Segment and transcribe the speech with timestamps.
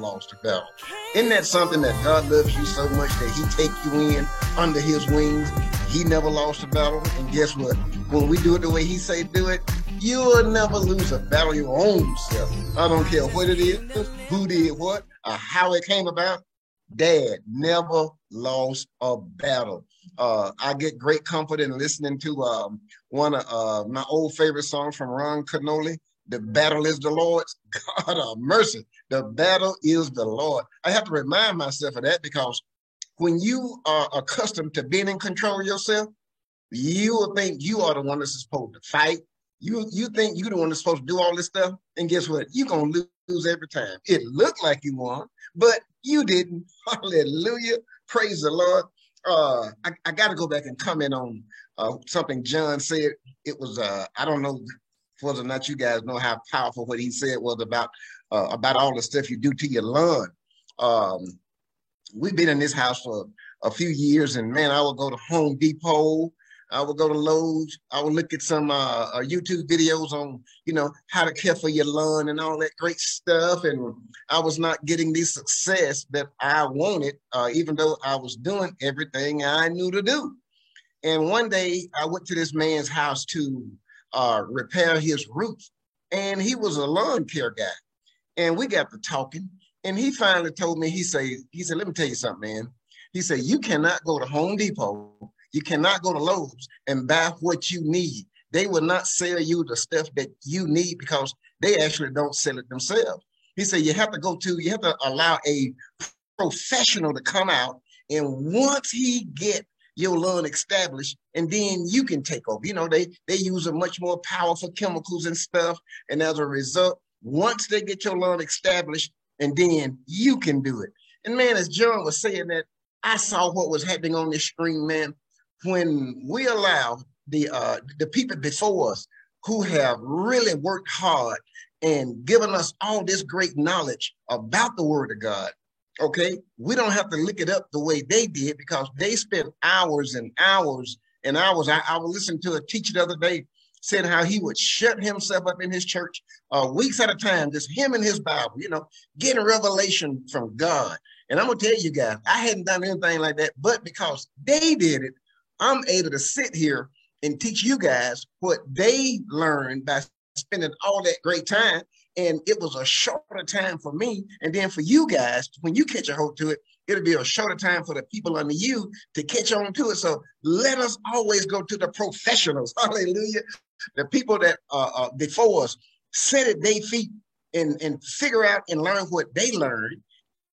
[0.00, 0.68] lost a battle.
[1.14, 4.26] Isn't that something that God loves you so much that he take you in
[4.56, 5.50] under his wings?
[5.88, 7.02] He never lost a battle.
[7.18, 7.76] And guess what?
[8.10, 9.60] When we do it the way he say do it,
[10.00, 12.50] you will never lose a battle your own self.
[12.76, 16.42] I don't care what it is, who did what, or how it came about.
[16.96, 19.84] Dad never lost a battle.
[20.18, 22.80] Uh, I get great comfort in listening to um,
[23.10, 25.98] one of uh, my old favorite songs from Ron Kenoly.
[26.30, 27.56] The battle is the Lord's.
[28.06, 28.86] God of mercy.
[29.10, 30.64] The battle is the Lord.
[30.84, 32.62] I have to remind myself of that because
[33.16, 36.08] when you are accustomed to being in control of yourself,
[36.70, 39.20] you will think you are the one that's supposed to fight.
[39.60, 42.28] You you think you're the one that's supposed to do all this stuff, and guess
[42.28, 42.46] what?
[42.52, 42.92] You're gonna
[43.28, 43.98] lose every time.
[44.06, 46.64] It looked like you won, but you didn't.
[46.88, 47.78] Hallelujah.
[48.08, 48.86] Praise the Lord.
[49.26, 51.44] Uh, I, I got to go back and comment on
[51.78, 53.12] uh, something John said.
[53.44, 54.60] It was uh, I don't know
[55.22, 57.90] whether or not you guys know how powerful what he said was about
[58.32, 60.28] uh, about all the stuff you do to your lawn.
[60.78, 61.38] Um,
[62.14, 63.26] we've been in this house for
[63.62, 66.32] a few years, and man, I would go to Home Depot
[66.72, 67.78] I would go to Lowe's.
[67.90, 71.56] I would look at some uh, uh, YouTube videos on, you know, how to care
[71.56, 73.64] for your lawn and all that great stuff.
[73.64, 73.94] And
[74.28, 78.76] I was not getting the success that I wanted, uh, even though I was doing
[78.80, 80.36] everything I knew to do.
[81.02, 83.68] And one day I went to this man's house to
[84.12, 85.58] uh, repair his roof,
[86.12, 87.64] and he was a lawn care guy.
[88.36, 89.48] And we got to talking,
[89.84, 92.68] and he finally told me, he said, he said, let me tell you something, man.
[93.12, 97.32] He said, you cannot go to Home Depot you cannot go to Lowe's and buy
[97.40, 98.26] what you need.
[98.52, 102.58] They will not sell you the stuff that you need because they actually don't sell
[102.58, 103.24] it themselves.
[103.56, 105.72] He said you have to go to, you have to allow a
[106.38, 109.66] professional to come out, and once he get
[110.00, 112.66] your lawn established, and then you can take over.
[112.66, 115.78] You know, they they use a much more powerful chemicals and stuff,
[116.10, 120.82] and as a result, once they get your lawn established, and then you can do
[120.82, 120.90] it.
[121.24, 122.64] And man, as John was saying that,
[123.02, 125.14] I saw what was happening on this screen, man
[125.64, 126.98] when we allow
[127.28, 129.06] the uh, the people before us
[129.44, 131.38] who have really worked hard
[131.82, 135.50] and given us all this great knowledge about the Word of God,
[136.00, 139.52] okay, we don't have to look it up the way they did because they spent
[139.62, 141.68] hours and hours and hours.
[141.68, 143.46] I, I was listening to a teacher the other day
[143.82, 146.22] said how he would shut himself up in his church
[146.52, 148.86] uh, weeks at a time, just him and his Bible, you know,
[149.18, 150.96] getting revelation from God.
[151.30, 154.74] And I'm gonna tell you guys, I hadn't done anything like that, but because they
[154.74, 155.14] did it,
[155.60, 156.90] I'm able to sit here
[157.22, 160.02] and teach you guys what they learned by
[160.36, 161.82] spending all that great time.
[162.28, 164.24] And it was a shorter time for me.
[164.42, 167.24] And then for you guys, when you catch a hold to it, it'll be a
[167.24, 169.96] shorter time for the people under you to catch on to it.
[169.96, 172.74] So let us always go to the professionals.
[172.82, 173.40] Hallelujah.
[173.96, 175.78] The people that uh, uh, before us
[176.12, 177.10] sit at their feet
[177.54, 180.02] and, and figure out and learn what they learned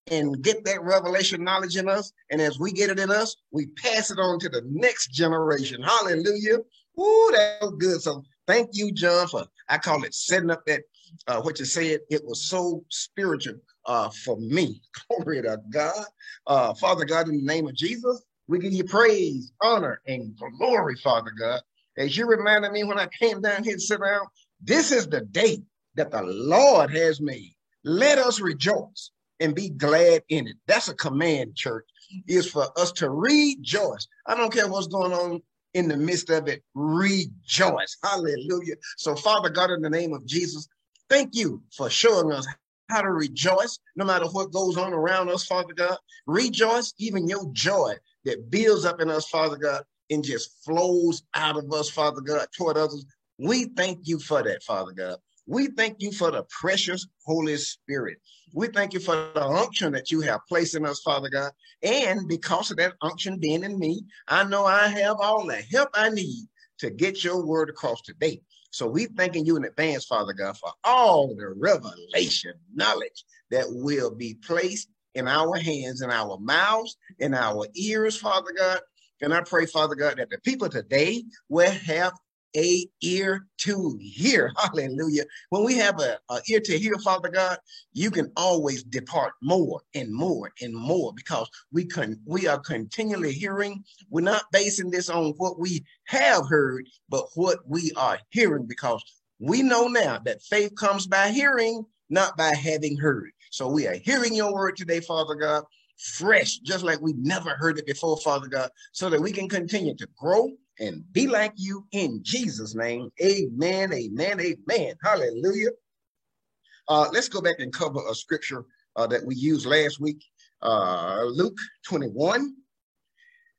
[0.10, 2.14] and get that revelation knowledge in us.
[2.32, 5.84] And as we get it in us, we pass it on to the next generation.
[5.84, 6.60] Hallelujah.
[6.98, 8.02] Ooh, that was good.
[8.02, 10.84] So thank you, John, for I call it setting up that
[11.28, 12.02] uh, what you said.
[12.10, 14.82] It was so spiritual uh, for me.
[15.10, 16.06] Glory to God.
[16.48, 20.96] Uh, Father God, in the name of Jesus, we give you praise, honor, and glory,
[21.04, 21.62] Father God.
[21.98, 24.22] As you reminded me when I came down here to sit down,
[24.62, 25.58] this is the day
[25.96, 27.56] that the Lord has made.
[27.84, 30.56] Let us rejoice and be glad in it.
[30.68, 31.86] That's a command, church,
[32.28, 34.08] is for us to rejoice.
[34.26, 35.42] I don't care what's going on
[35.74, 37.98] in the midst of it, rejoice.
[38.04, 38.76] Hallelujah.
[38.98, 40.68] So, Father God, in the name of Jesus,
[41.10, 42.48] thank you for showing us
[42.90, 45.98] how to rejoice no matter what goes on around us, Father God.
[46.26, 47.96] Rejoice, even your joy
[48.26, 52.48] that builds up in us, Father God, and just flows out of us, Father God,
[52.56, 53.06] toward others.
[53.40, 55.18] We thank you for that, Father God.
[55.46, 58.18] We thank you for the precious Holy Spirit.
[58.54, 61.52] We thank you for the unction that you have placed in us, Father God.
[61.84, 65.90] And because of that unction being in me, I know I have all the help
[65.94, 66.48] I need
[66.80, 68.42] to get your word across today.
[68.78, 74.14] So we thanking you in advance, Father God, for all the revelation knowledge that will
[74.14, 78.80] be placed in our hands, in our mouths, in our ears, Father God.
[79.20, 82.14] And I pray, Father God, that the people today will have
[82.56, 84.52] a ear to hear.
[84.58, 85.24] Hallelujah.
[85.50, 87.58] When we have a, a, ear to hear, Father God,
[87.94, 93.34] you can always depart more and more and more because we can we are continually
[93.34, 93.84] hearing.
[94.10, 99.04] We're not basing this on what we have heard, but what we are hearing because
[99.40, 103.32] we know now that faith comes by hearing, not by having heard.
[103.52, 105.64] So we are hearing your word today, Father God,
[105.98, 109.96] fresh, just like we never heard it before, Father God, so that we can continue
[109.96, 113.10] to grow and be like you in Jesus' name.
[113.22, 114.96] Amen, amen, amen.
[115.04, 115.72] Hallelujah.
[116.88, 118.66] Uh, let's go back and cover a scripture
[118.96, 120.24] uh, that we used last week,
[120.62, 122.56] uh, Luke 21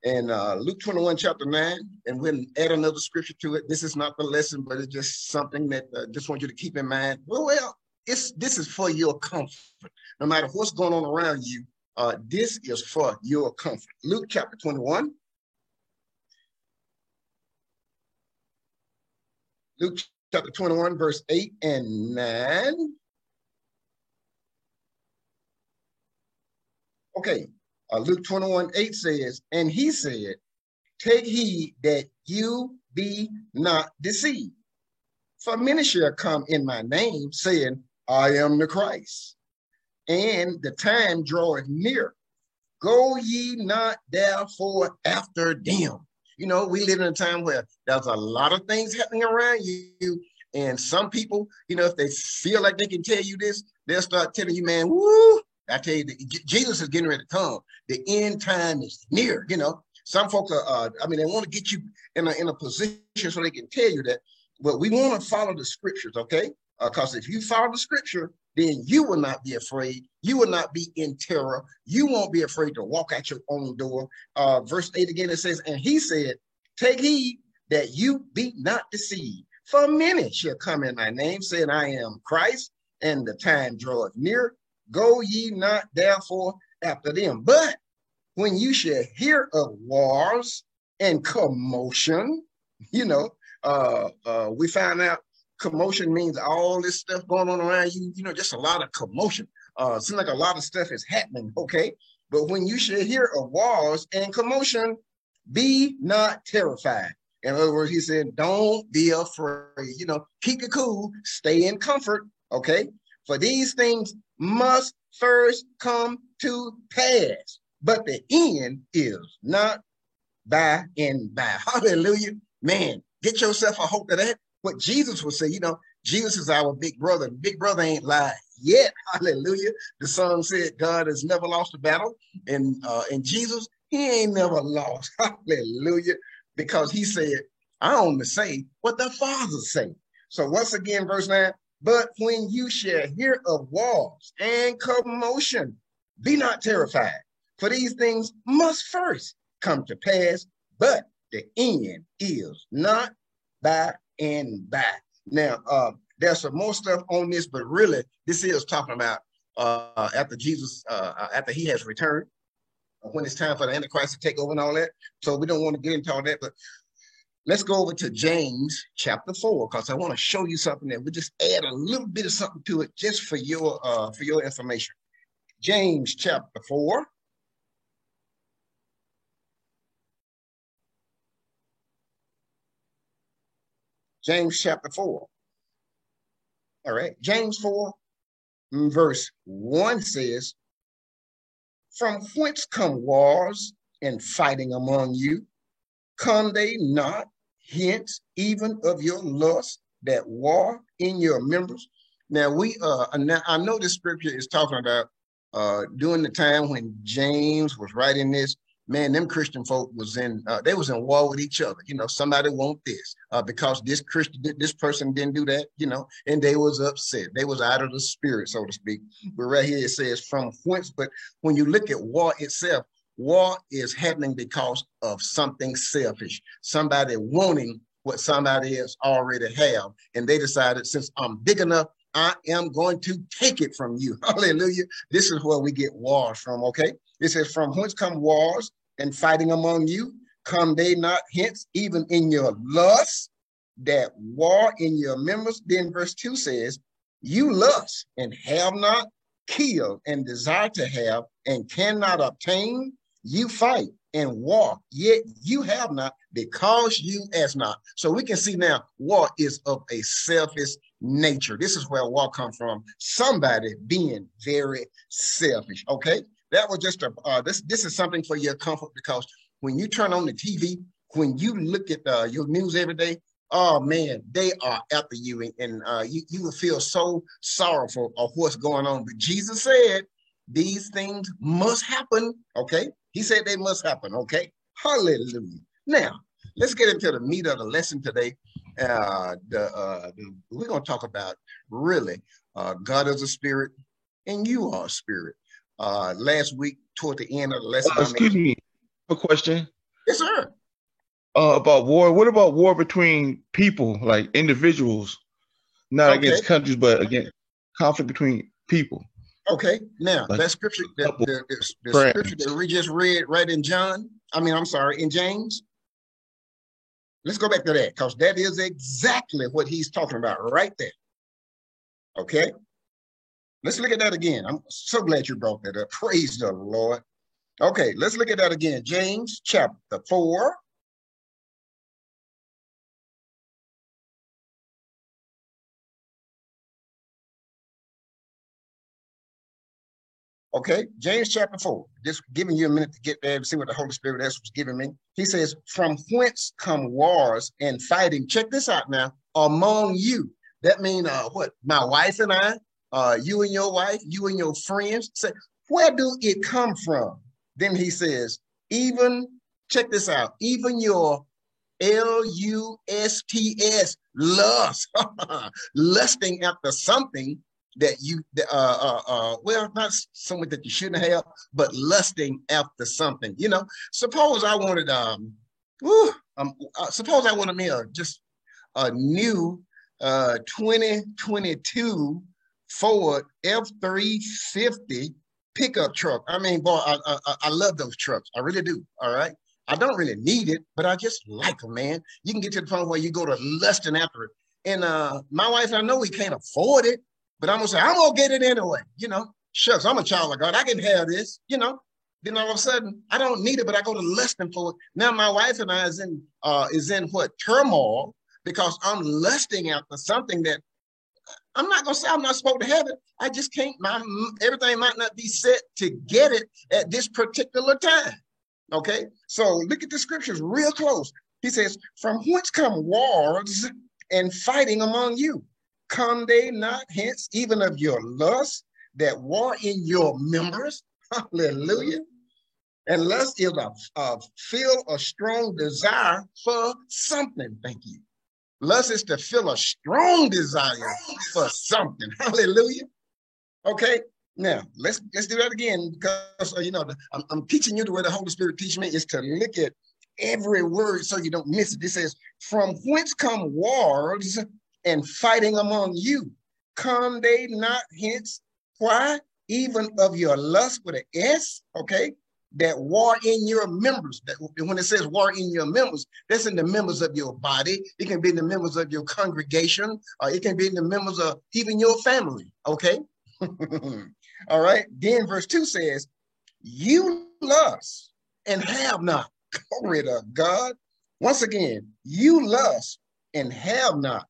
[0.05, 3.67] and uh, Luke 21, chapter 9, and we'll add another scripture to it.
[3.67, 6.53] This is not the lesson, but it's just something that uh, just want you to
[6.53, 7.19] keep in mind.
[7.25, 7.75] Well, well,
[8.05, 9.91] it's this is for your comfort.
[10.19, 11.65] No matter what's going on around you,
[11.97, 13.89] uh, this is for your comfort.
[14.03, 15.11] Luke chapter 21.
[19.79, 19.97] Luke
[20.33, 22.93] chapter 21, verse 8 and 9.
[27.17, 27.47] Okay,
[27.91, 30.35] uh, Luke 21, 8 says, And he said,
[30.99, 34.53] Take heed that you be not deceived.
[35.39, 39.37] For many shall come in my name, saying, I am the Christ.
[40.09, 42.15] And the time draweth near.
[42.81, 45.99] Go ye not therefore after them.
[46.39, 49.59] You know, we live in a time where there's a lot of things happening around
[49.61, 50.23] you.
[50.53, 54.01] And some people, you know, if they feel like they can tell you this, they'll
[54.01, 56.05] start telling you, man, woo, I tell you,
[56.45, 57.59] Jesus is getting ready to come.
[57.89, 59.45] The end time is near.
[59.49, 60.63] You know, some folks are.
[60.65, 61.81] Uh, I mean, they want to get you
[62.15, 64.19] in a in a position so they can tell you that.
[64.61, 66.51] But we want to follow the scriptures, okay?
[66.79, 70.05] Because uh, if you follow the scripture, then you will not be afraid.
[70.21, 71.63] You will not be in terror.
[71.85, 74.09] You won't be afraid to walk out your own door.
[74.35, 76.35] Uh, verse 8 again, it says, And he said,
[76.77, 77.39] Take heed
[77.69, 79.45] that you be not deceived.
[79.65, 82.71] For many shall come in my name, saying, I am Christ,
[83.01, 84.55] and the time draweth near.
[84.91, 87.43] Go ye not therefore after them.
[87.43, 87.77] But
[88.35, 90.63] when you shall hear of wars
[90.99, 92.43] and commotion,
[92.91, 93.29] you know,
[93.63, 95.19] uh, uh, we found out
[95.59, 98.91] commotion means all this stuff going on around you, you know, just a lot of
[98.91, 99.47] commotion.
[99.77, 101.93] Uh, seems like a lot of stuff is happening, okay?
[102.31, 104.97] But when you should hear of wars and commotion,
[105.51, 107.11] be not terrified.
[107.43, 109.95] In other words, he said, don't be afraid.
[109.97, 112.89] You know, keep it cool, stay in comfort, okay?
[113.25, 119.81] For these things must first come to pass, but the end is not
[120.45, 121.43] by and by.
[121.73, 122.31] Hallelujah.
[122.61, 124.37] Man, get yourself a hope of that.
[124.61, 127.29] What Jesus would say, you know, Jesus is our big brother.
[127.29, 128.93] Big brother ain't lied yet.
[129.13, 129.71] Hallelujah.
[129.99, 132.15] The song said God has never lost a battle.
[132.47, 135.11] And uh, and Jesus, he ain't never lost.
[135.19, 136.15] Hallelujah.
[136.55, 137.41] Because he said,
[137.81, 139.95] I only say what the Father say.
[140.29, 141.51] So once again, verse 9,
[141.81, 145.77] but when you shall hear of wars and commotion,
[146.21, 147.21] be not terrified,
[147.57, 150.45] for these things must first come to pass,
[150.77, 153.11] but the end is not
[153.61, 154.83] by and by.
[155.27, 159.19] Now, uh, there's some more stuff on this, but really, this is talking about
[159.57, 162.27] uh, after Jesus, uh, after he has returned,
[163.01, 164.91] when it's time for the Antichrist to take over and all that.
[165.23, 166.53] So we don't want to get into all that, but
[167.49, 171.03] Let's go over to James chapter four because I want to show you something that
[171.03, 174.23] we just add a little bit of something to it just for your uh, for
[174.23, 174.93] your information.
[175.59, 177.07] James chapter four.
[184.29, 185.27] James chapter 4.
[186.85, 187.19] All right.
[187.19, 187.91] James 4,
[188.75, 190.53] mm, verse 1 says,
[191.97, 195.47] From whence come wars and fighting among you?
[196.19, 197.25] Come they not
[197.71, 201.89] hence even of your lust that war in your members.
[202.29, 205.07] Now we uh now I know this scripture is talking about
[205.55, 208.55] uh during the time when James was writing this,
[208.89, 211.79] man, them Christian folk was in uh, they was in war with each other.
[211.85, 215.87] You know, somebody want this uh, because this Christian this person didn't do that, you
[215.87, 217.29] know, and they was upset.
[217.35, 218.99] They was out of the spirit, so to speak.
[219.37, 221.09] But right here it says from whence, but
[221.41, 222.85] when you look at war itself,
[223.19, 229.91] War is happening because of something selfish, somebody wanting what somebody else already have.
[230.15, 234.17] And they decided, since I'm big enough, I am going to take it from you.
[234.23, 234.85] Hallelujah.
[235.11, 236.93] This is where we get wars from, okay?
[237.19, 240.13] It says, From whence come wars and fighting among you?
[240.45, 243.29] Come they not hence, even in your lust,
[243.83, 245.61] that war in your members?
[245.65, 246.79] Then verse 2 says,
[247.21, 249.07] You lust and have not,
[249.47, 255.91] kill and desire to have and cannot obtain, you fight and war, yet you have
[255.91, 257.77] not because you as not.
[257.95, 261.57] So we can see now war is of a selfish nature.
[261.59, 262.83] This is where war comes from.
[262.97, 265.83] Somebody being very selfish.
[265.87, 267.61] Okay, that was just a uh, this.
[267.61, 269.25] This is something for your comfort because
[269.61, 270.77] when you turn on the TV,
[271.15, 273.17] when you look at uh, your news every day,
[273.51, 278.13] oh man, they are after you, and, and uh, you you will feel so sorrowful
[278.17, 279.05] of what's going on.
[279.05, 280.05] But Jesus said
[280.51, 282.33] these things must happen.
[282.55, 284.13] Okay, he said they must happen.
[284.15, 284.51] Okay.
[284.81, 285.59] Hallelujah.
[285.87, 286.19] Now,
[286.55, 288.35] let's get into the meat of the lesson today.
[288.79, 291.35] Uh, the, uh, the, we're going to talk about
[291.69, 292.21] really
[292.55, 293.71] uh, God is a spirit.
[294.25, 295.35] and you are a spirit.
[295.79, 298.55] Uh, last week, toward the end of the lesson, uh, excuse me,
[299.09, 299.67] a question.
[300.07, 300.53] Yes, sir.
[301.37, 302.11] Uh, about war.
[302.11, 305.17] What about war between people, like individuals,
[305.91, 306.17] not okay.
[306.27, 307.31] against countries, but against
[307.77, 309.05] conflict between people?
[309.49, 313.49] Okay, now like that scripture, that, the, the, the scripture that we just read right
[313.49, 315.63] in John, I mean, I'm sorry, in James.
[317.25, 320.91] Let's go back to that because that is exactly what he's talking about right there.
[322.17, 322.51] Okay,
[323.63, 324.45] let's look at that again.
[324.47, 325.89] I'm so glad you brought that up.
[325.91, 327.01] Praise the Lord.
[327.61, 328.83] Okay, let's look at that again.
[328.85, 330.55] James chapter 4,
[340.51, 341.85] Okay, James chapter 4.
[342.03, 344.39] Just giving you a minute to get there and see what the Holy Spirit has
[344.39, 344.89] was giving me.
[345.13, 348.27] He says, From whence come wars and fighting?
[348.27, 349.13] Check this out now.
[349.35, 350.31] Among you.
[350.63, 351.51] That means uh, what?
[351.63, 352.55] My wife and I,
[352.91, 355.11] uh, you and your wife, you and your friends.
[355.13, 355.31] Say,
[355.67, 357.19] where do it come from?
[357.55, 359.27] Then he says, even,
[359.69, 361.25] check this out, even your
[361.81, 362.37] L-U-S-T-S,
[364.15, 364.87] lust,
[365.75, 367.39] lusting after something
[367.77, 372.85] that you uh, uh, uh, well not something that you shouldn't have but lusting after
[372.85, 375.31] something you know suppose i wanted um,
[375.81, 378.21] whew, um uh, suppose i wanted me a just
[378.75, 379.61] a new
[380.01, 382.21] uh 2022
[382.69, 385.13] ford f350
[385.55, 389.13] pickup truck i mean boy I, I i love those trucks i really do all
[389.13, 389.33] right
[389.67, 392.61] i don't really need it but i just like them man you can get to
[392.61, 394.31] the point where you go to lusting after it
[394.65, 397.01] and uh my wife i know we can't afford it
[397.39, 398.79] but I'm gonna say, I'm gonna get it anyway.
[398.97, 400.55] You know, shucks, I'm a child of God.
[400.55, 401.79] I can have this, you know.
[402.21, 404.71] Then all of a sudden, I don't need it, but I go to lusting for
[404.71, 404.75] it.
[404.93, 409.69] Now my wife and I is in uh is in what turmoil because I'm lusting
[409.69, 410.61] after something that
[411.59, 412.95] I'm not gonna say I'm not supposed to have it.
[413.19, 413.75] I just can't.
[413.79, 414.01] My
[414.41, 418.13] everything might not be set to get it at this particular time.
[418.71, 421.11] Okay, so look at the scriptures real close.
[421.41, 423.69] He says, "From whence come wars
[424.09, 425.43] and fighting among you?
[425.89, 428.63] Come they not hence even of your lust
[428.95, 430.83] that war in your members?
[431.11, 431.99] Hallelujah.
[432.87, 437.57] And lust is a, a feel a strong desire for something.
[437.61, 437.99] Thank you.
[438.61, 440.95] Lust is to feel a strong desire
[441.33, 442.09] for something.
[442.19, 442.83] Hallelujah.
[443.65, 444.01] Okay.
[444.37, 447.91] Now let's let's do that again because uh, you know I'm, I'm teaching you the
[447.91, 449.73] way the Holy Spirit teach me is to look at
[450.17, 451.83] every word so you don't miss it.
[451.83, 454.39] It says, "From whence come wars
[454.85, 456.31] and fighting among you.
[456.75, 458.41] Come they not hence?
[458.77, 459.19] Why?
[459.49, 462.13] Even of your lust with an S, okay?
[462.55, 464.21] That war in your members.
[464.25, 467.83] That when it says war in your members, that's in the members of your body.
[467.99, 470.81] It can be in the members of your congregation, or it can be in the
[470.81, 472.51] members of even your family.
[472.65, 472.99] Okay.
[474.49, 474.85] All right.
[474.97, 476.07] Then verse 2 says,
[476.61, 478.11] You lust
[478.45, 479.29] and have not.
[479.81, 480.73] Glory to God.
[481.19, 482.99] Once again, you lust
[483.33, 484.25] and have not.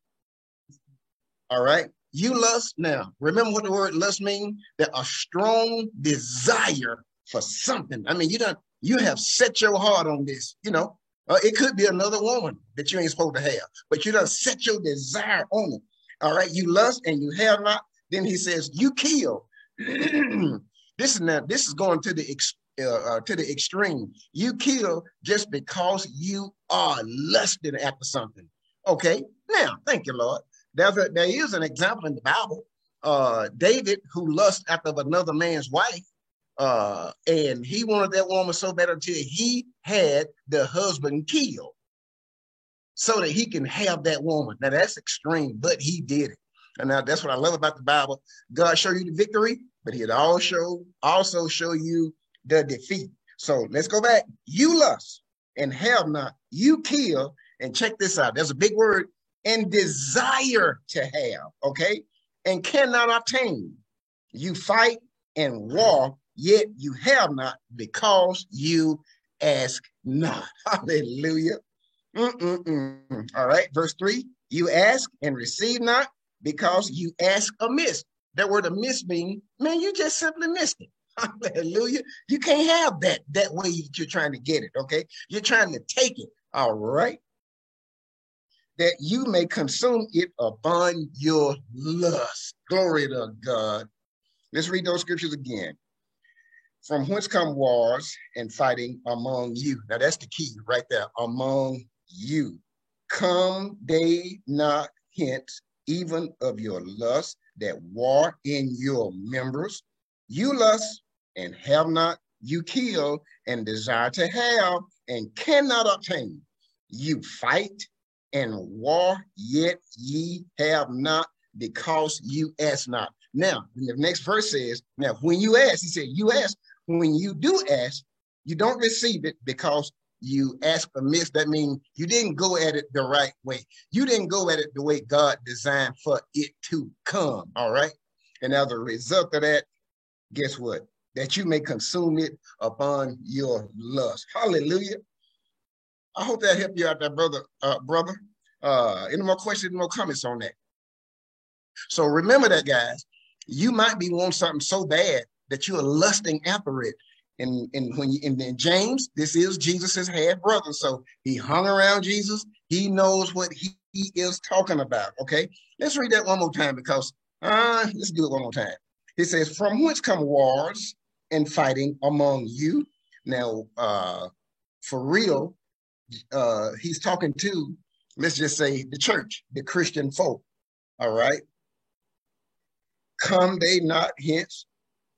[1.49, 1.87] All right.
[2.11, 3.13] You lust now.
[3.19, 4.61] Remember what the word lust means?
[4.77, 8.03] That a strong desire for something.
[8.07, 10.97] I mean, you don't you have set your heart on this, you know.
[11.27, 14.29] Uh, it could be another woman that you ain't supposed to have, but you don't
[14.29, 15.81] set your desire on it.
[16.21, 17.83] All right, you lust and you have not.
[18.09, 19.47] Then he says, you kill.
[19.77, 22.25] this is now, this is going to the
[22.81, 24.11] uh, uh, to the extreme.
[24.33, 28.47] You kill just because you are lusting after something.
[28.87, 30.41] Okay, now thank you, Lord.
[30.73, 32.63] There's a, there is an example in the Bible.
[33.03, 36.05] Uh, David, who lust after another man's wife,
[36.59, 41.73] uh, and he wanted that woman so bad until he had the husband killed
[42.93, 44.57] so that he can have that woman.
[44.59, 46.37] Now that's extreme, but he did it.
[46.77, 48.21] And now that's what I love about the Bible.
[48.53, 52.13] God show you the victory, but he'd also also show you
[52.45, 53.09] the defeat.
[53.37, 54.23] So let's go back.
[54.45, 55.23] You lust
[55.57, 56.33] and have not.
[56.51, 57.35] You kill.
[57.61, 58.35] And check this out.
[58.35, 59.07] There's a big word
[59.43, 62.03] and desire to have, okay,
[62.45, 63.73] and cannot obtain.
[64.31, 64.99] You fight
[65.35, 69.01] and war, yet you have not because you
[69.41, 70.45] ask not.
[70.65, 71.57] Hallelujah.
[72.15, 73.29] Mm-mm-mm.
[73.35, 76.07] All right, verse three you ask and receive not
[76.41, 78.03] because you ask amiss.
[78.35, 80.89] That word amiss means, man, you just simply missed it.
[81.17, 82.01] Hallelujah.
[82.29, 85.05] You can't have that that way you're trying to get it, okay?
[85.29, 86.29] You're trying to take it.
[86.53, 87.19] All right
[88.79, 92.55] that you may consume it upon your lust.
[92.69, 93.87] Glory to God.
[94.53, 95.77] Let's read those scriptures again.
[96.85, 99.81] From whence come wars and fighting among you?
[99.89, 101.05] Now that's the key right there.
[101.17, 102.59] Among you.
[103.09, 109.83] Come they not hence, even of your lust that war in your members.
[110.27, 111.01] You lust
[111.35, 116.41] and have not, you kill and desire to have and cannot obtain.
[116.89, 117.83] You fight
[118.33, 123.11] and war, yet ye have not because you ask not.
[123.33, 126.57] Now, the next verse says, Now, when you ask, he said, You ask,
[126.97, 128.03] when you do ask,
[128.45, 129.91] you don't receive it because
[130.21, 131.29] you ask amiss.
[131.31, 133.59] That means you didn't go at it the right way.
[133.91, 137.51] You didn't go at it the way God designed for it to come.
[137.55, 137.91] All right.
[138.41, 139.65] And as a result of that,
[140.33, 140.87] guess what?
[141.15, 144.25] That you may consume it upon your lust.
[144.33, 144.97] Hallelujah.
[146.17, 147.43] I hope that helped you out there, brother.
[147.61, 148.15] Uh, brother.
[148.61, 150.53] Uh, any more questions, more comments on that?
[151.89, 153.05] So remember that, guys.
[153.47, 156.95] You might be wanting something so bad that you are lusting after it.
[157.39, 160.73] And, and when you and then James, this is Jesus's half brother.
[160.73, 162.45] So he hung around Jesus.
[162.69, 165.11] He knows what he, he is talking about.
[165.21, 165.49] Okay.
[165.79, 168.73] Let's read that one more time because uh let's do it one more time.
[169.17, 170.95] He says, From whence come wars
[171.31, 172.85] and fighting among you?
[173.25, 174.29] Now, uh,
[174.83, 175.55] for real,
[176.33, 177.75] uh, he's talking to,
[178.17, 180.43] let's just say, the church, the Christian folk.
[180.99, 181.41] All right.
[183.21, 184.65] Come they not hence,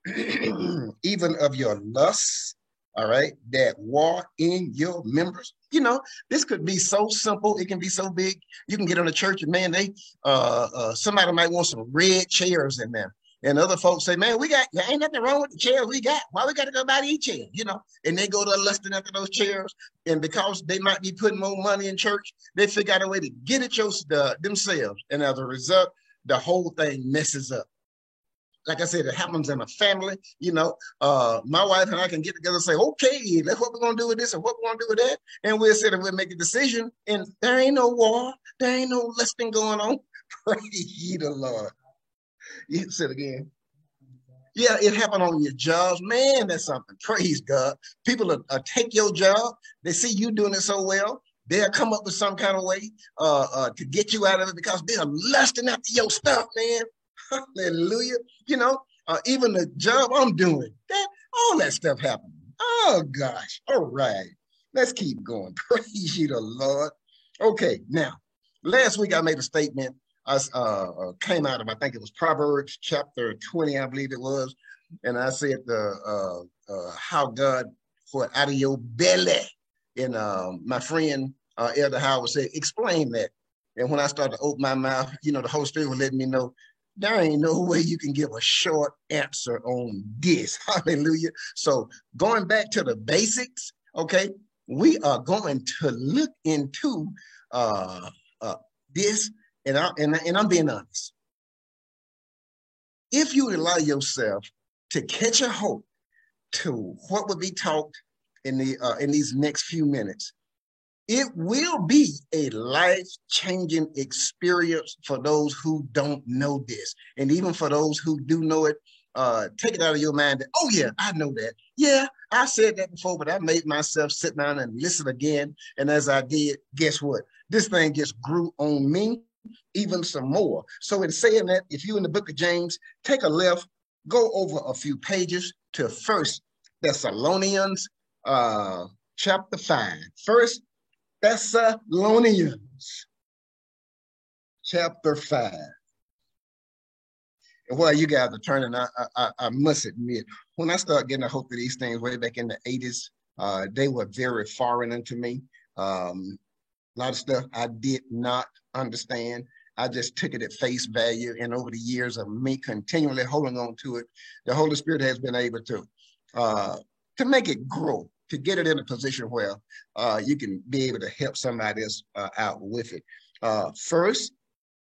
[1.04, 2.56] even of your lusts,
[2.96, 5.54] all right, that war in your members.
[5.72, 7.58] You know, this could be so simple.
[7.58, 8.40] It can be so big.
[8.68, 9.94] You can get on a church and man, they
[10.26, 13.16] uh, uh somebody might want some red chairs in there.
[13.44, 16.00] And other folks say, man, we got, there ain't nothing wrong with the chairs we
[16.00, 16.22] got.
[16.32, 17.82] Why we got to go buy these chairs, you know?
[18.06, 19.74] And they go to lusting after those chairs.
[20.06, 23.20] And because they might be putting more money in church, they figure out a way
[23.20, 25.04] to get it your, uh, themselves.
[25.10, 25.90] And as a result,
[26.26, 27.66] the whole thing messes up
[28.68, 30.18] like I said, it happens in a family.
[30.40, 33.74] You know, uh, my wife and I can get together and say, okay, that's what
[33.74, 35.18] we're gonna do with this and what we're gonna do with that.
[35.44, 36.92] And we'll sit and we'll make a decision.
[37.08, 39.98] And there ain't no war, there ain't no listing going on.
[40.48, 41.72] Praise the Lord.
[42.68, 43.50] You said again.
[44.54, 46.02] Yeah, it happened on your jobs.
[46.02, 46.98] Man, that's something.
[47.02, 47.78] Praise God.
[48.06, 49.56] People are, take your job.
[49.84, 51.24] They see you doing it so well.
[51.48, 54.50] They'll come up with some kind of way uh, uh, to get you out of
[54.50, 56.82] it because they're lusting after your stuff, man.
[57.32, 58.18] Hallelujah.
[58.48, 62.34] You know, uh, even the job I'm doing, that all that stuff happened.
[62.60, 63.62] Oh gosh.
[63.68, 64.28] All right.
[64.74, 65.54] Let's keep going.
[65.56, 66.92] Praise you the Lord.
[67.40, 68.14] Okay, now
[68.64, 69.96] last week I made a statement.
[70.26, 74.12] I uh, uh, came out of I think it was Proverbs chapter 20, I believe
[74.12, 74.56] it was,
[75.04, 77.66] and I said the uh, uh, how God
[78.12, 79.42] for out of your belly.
[79.98, 83.32] And um, my friend uh, Elder Howard said, explain that.
[83.78, 86.18] And when I started to open my mouth, you know, the Holy Spirit was letting
[86.18, 86.54] me know
[87.02, 90.58] there ain't no way you can give a short answer on this.
[90.68, 91.30] Hallelujah.
[91.56, 94.30] So going back to the basics, okay,
[94.68, 97.08] we are going to look into
[97.52, 98.10] uh,
[98.40, 98.56] uh,
[98.94, 99.32] this,
[99.66, 101.14] and, I, and, and I'm being honest.
[103.12, 104.46] If you allow yourself
[104.92, 105.86] to catch a hope
[106.54, 107.92] to what would be taught
[108.46, 110.34] in the uh, in these next few minutes,
[111.08, 116.96] it will be a life changing experience for those who don't know this.
[117.18, 118.78] And even for those who do know it,
[119.16, 121.54] uh, take it out of your mind that, oh, yeah, I know that.
[121.76, 125.56] Yeah, I said that before, but I made myself sit down and listen again.
[125.78, 127.24] And as I did, guess what?
[127.50, 129.20] This thing just grew on me
[129.74, 130.64] even some more.
[130.80, 133.68] So, in saying that, if you in the book of James, take a left,
[134.08, 136.42] go over a few pages to First
[136.82, 137.88] Thessalonians
[138.26, 138.86] uh,
[139.18, 139.94] chapter 5.
[140.26, 140.62] First
[141.22, 142.58] Thessalonians
[144.64, 145.54] chapter 5.
[147.70, 151.24] And while you guys are turning, I, I, I must admit, when I started getting
[151.24, 154.92] a hold of these things way back in the 80s, uh, they were very foreign
[154.92, 155.42] unto me.
[155.78, 156.38] Um,
[156.98, 159.46] a lot of stuff I did not understand.
[159.78, 161.36] I just took it at face value.
[161.40, 164.06] And over the years of me continually holding on to it,
[164.46, 165.88] the Holy Spirit has been able to
[166.34, 166.78] uh,
[167.18, 169.56] to make it grow to get it in a position where
[169.98, 173.04] uh, you can be able to help somebody else uh, out with it.
[173.42, 174.32] Uh, First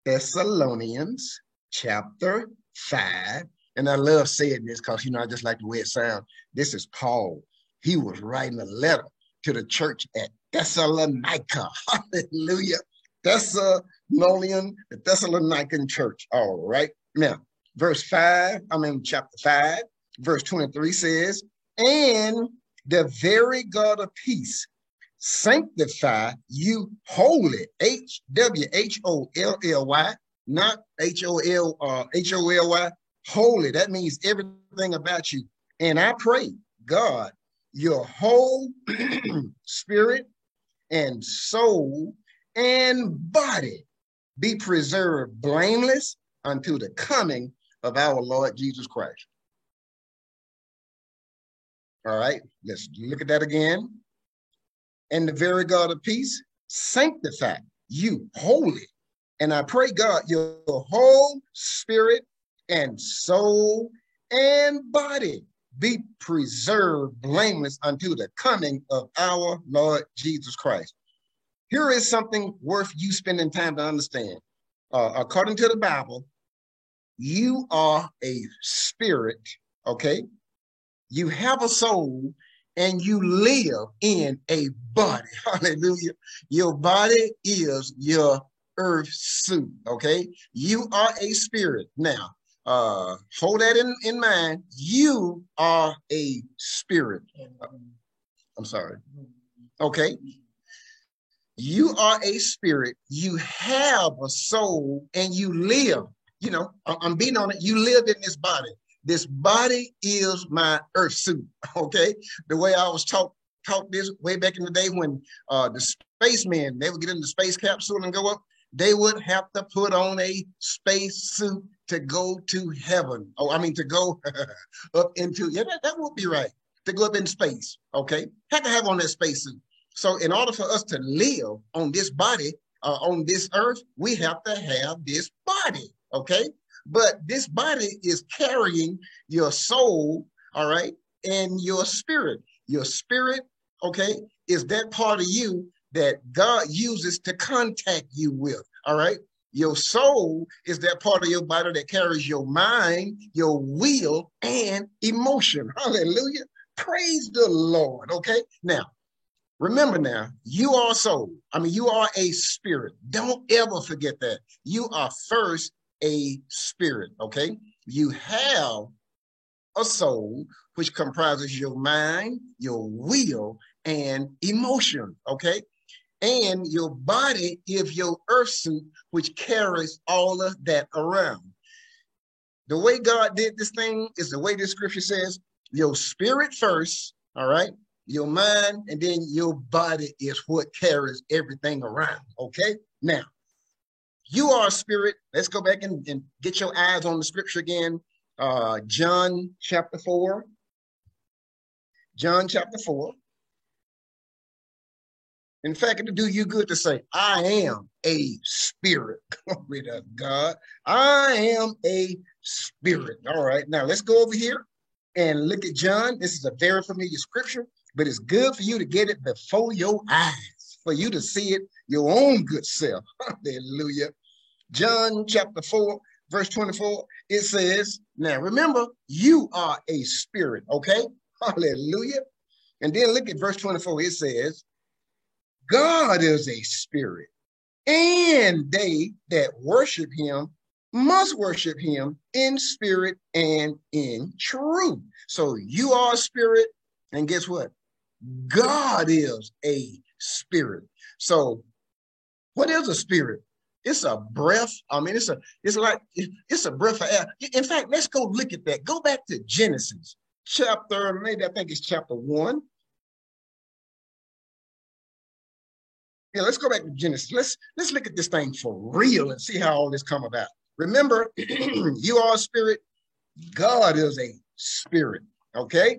[0.04, 1.40] Thessalonians
[1.72, 3.42] chapter five,
[3.74, 6.24] and I love saying this because you know I just like the way it sounds.
[6.54, 7.42] This is Paul.
[7.82, 9.06] He was writing a letter
[9.42, 11.68] to the church at Thessalonica.
[12.12, 12.78] Hallelujah.
[13.24, 16.28] Thessalonian, the Thessalonican church.
[16.30, 16.90] All right.
[17.16, 17.38] Now,
[17.76, 19.78] verse 5, I'm in chapter 5,
[20.20, 21.42] verse 23 says,
[21.78, 22.48] And
[22.86, 24.66] the very God of peace
[25.18, 27.66] sanctify you holy.
[27.80, 30.14] H W H O L L Y,
[30.46, 32.90] not H O L uh, H O L Y.
[33.28, 33.70] Holy.
[33.70, 35.44] That means everything about you.
[35.78, 36.52] And I pray,
[36.86, 37.32] God,
[37.72, 38.70] your whole
[39.66, 40.26] spirit
[40.90, 42.14] and soul
[42.56, 43.84] and body
[44.38, 49.26] be preserved blameless until the coming of our Lord Jesus Christ.
[52.06, 53.90] All right, let's look at that again.
[55.10, 57.56] And the very God of peace sanctify
[57.88, 58.86] you holy.
[59.40, 62.24] And I pray, God, your whole spirit
[62.68, 63.90] and soul
[64.30, 65.44] and body
[65.78, 70.94] be preserved blameless unto the coming of our Lord Jesus Christ.
[71.68, 74.38] Here is something worth you spending time to understand.
[74.92, 76.24] Uh, according to the Bible,
[77.16, 79.40] you are a spirit,
[79.86, 80.24] okay?
[81.10, 82.32] You have a soul
[82.76, 85.28] and you live in a body.
[85.44, 86.12] Hallelujah.
[86.48, 88.40] Your body is your
[88.78, 90.28] earth suit, okay?
[90.52, 91.88] You are a spirit.
[91.96, 92.30] Now,
[92.64, 94.62] uh, hold that in, in mind.
[94.76, 97.22] You are a spirit.
[98.56, 98.96] I'm sorry.
[99.80, 100.16] Okay.
[101.56, 102.96] You are a spirit.
[103.08, 106.04] You have a soul and you live.
[106.40, 107.58] You know, I'm being on it.
[107.60, 108.70] You live in this body.
[109.10, 111.44] This body is my earth suit.
[111.76, 112.14] Okay.
[112.48, 113.32] The way I was taught
[113.66, 117.20] taught this way back in the day when uh, the spacemen they would get in
[117.20, 118.40] the space capsule and go up,
[118.72, 123.28] they would have to put on a space suit to go to heaven.
[123.36, 124.20] Oh, I mean to go
[124.94, 126.52] up into yeah, that, that would be right.
[126.84, 127.78] To go up in space.
[127.92, 128.26] Okay.
[128.52, 129.60] Had to have on that space suit.
[129.96, 132.52] So in order for us to live on this body,
[132.84, 135.92] uh, on this earth, we have to have this body.
[136.14, 136.46] Okay.
[136.86, 142.40] But this body is carrying your soul, all right, and your spirit.
[142.66, 143.40] Your spirit,
[143.82, 144.14] okay,
[144.48, 149.18] is that part of you that God uses to contact you with, all right?
[149.52, 154.86] Your soul is that part of your body that carries your mind, your will, and
[155.02, 155.68] emotion.
[155.76, 156.44] Hallelujah.
[156.76, 158.12] Praise the Lord.
[158.12, 158.40] Okay.
[158.62, 158.86] Now,
[159.58, 161.32] remember now, you are soul.
[161.52, 162.94] I mean, you are a spirit.
[163.10, 164.38] Don't ever forget that.
[164.64, 167.56] You are first a spirit, okay?
[167.86, 168.86] You have
[169.76, 175.62] a soul, which comprises your mind, your will, and emotion, okay?
[176.22, 181.42] And your body is your earth suit, which carries all of that around.
[182.68, 185.40] The way God did this thing is the way the scripture says
[185.72, 187.70] your spirit first, all right?
[188.06, 192.76] Your mind, and then your body is what carries everything around, okay?
[193.02, 193.22] Now,
[194.30, 195.16] you are a spirit.
[195.34, 198.00] Let's go back and, and get your eyes on the scripture again.
[198.38, 200.44] Uh, John chapter 4.
[202.16, 203.12] John chapter 4.
[205.64, 209.20] In fact, it'll do you good to say, I am a spirit.
[209.48, 210.56] Glory to God.
[210.86, 213.18] I am a spirit.
[213.28, 213.68] All right.
[213.68, 214.64] Now let's go over here
[215.16, 216.18] and look at John.
[216.18, 219.74] This is a very familiar scripture, but it's good for you to get it before
[219.74, 223.04] your eyes, for you to see it your own good self.
[223.44, 224.10] Hallelujah.
[224.70, 231.02] John chapter 4, verse 24, it says, Now remember, you are a spirit, okay?
[231.42, 232.20] Hallelujah.
[232.80, 234.64] And then look at verse 24, it says,
[235.70, 237.28] God is a spirit,
[237.86, 240.50] and they that worship him
[240.92, 244.98] must worship him in spirit and in truth.
[245.28, 246.66] So you are a spirit,
[247.12, 247.70] and guess what?
[248.48, 250.84] God is a spirit.
[251.18, 251.62] So,
[252.54, 253.42] what is a spirit?
[253.90, 254.72] It's a breath.
[254.90, 257.26] I mean, it's a it's like it's a breath of air.
[257.52, 258.84] In fact, let's go look at that.
[258.84, 260.16] Go back to Genesis
[260.50, 262.62] chapter, maybe I think it's chapter one.
[266.34, 267.32] Yeah, let's go back to Genesis.
[267.32, 270.48] Let's let's look at this thing for real and see how all this come about.
[270.78, 272.80] Remember, you are a spirit.
[273.54, 275.22] God is a spirit.
[275.56, 275.98] Okay.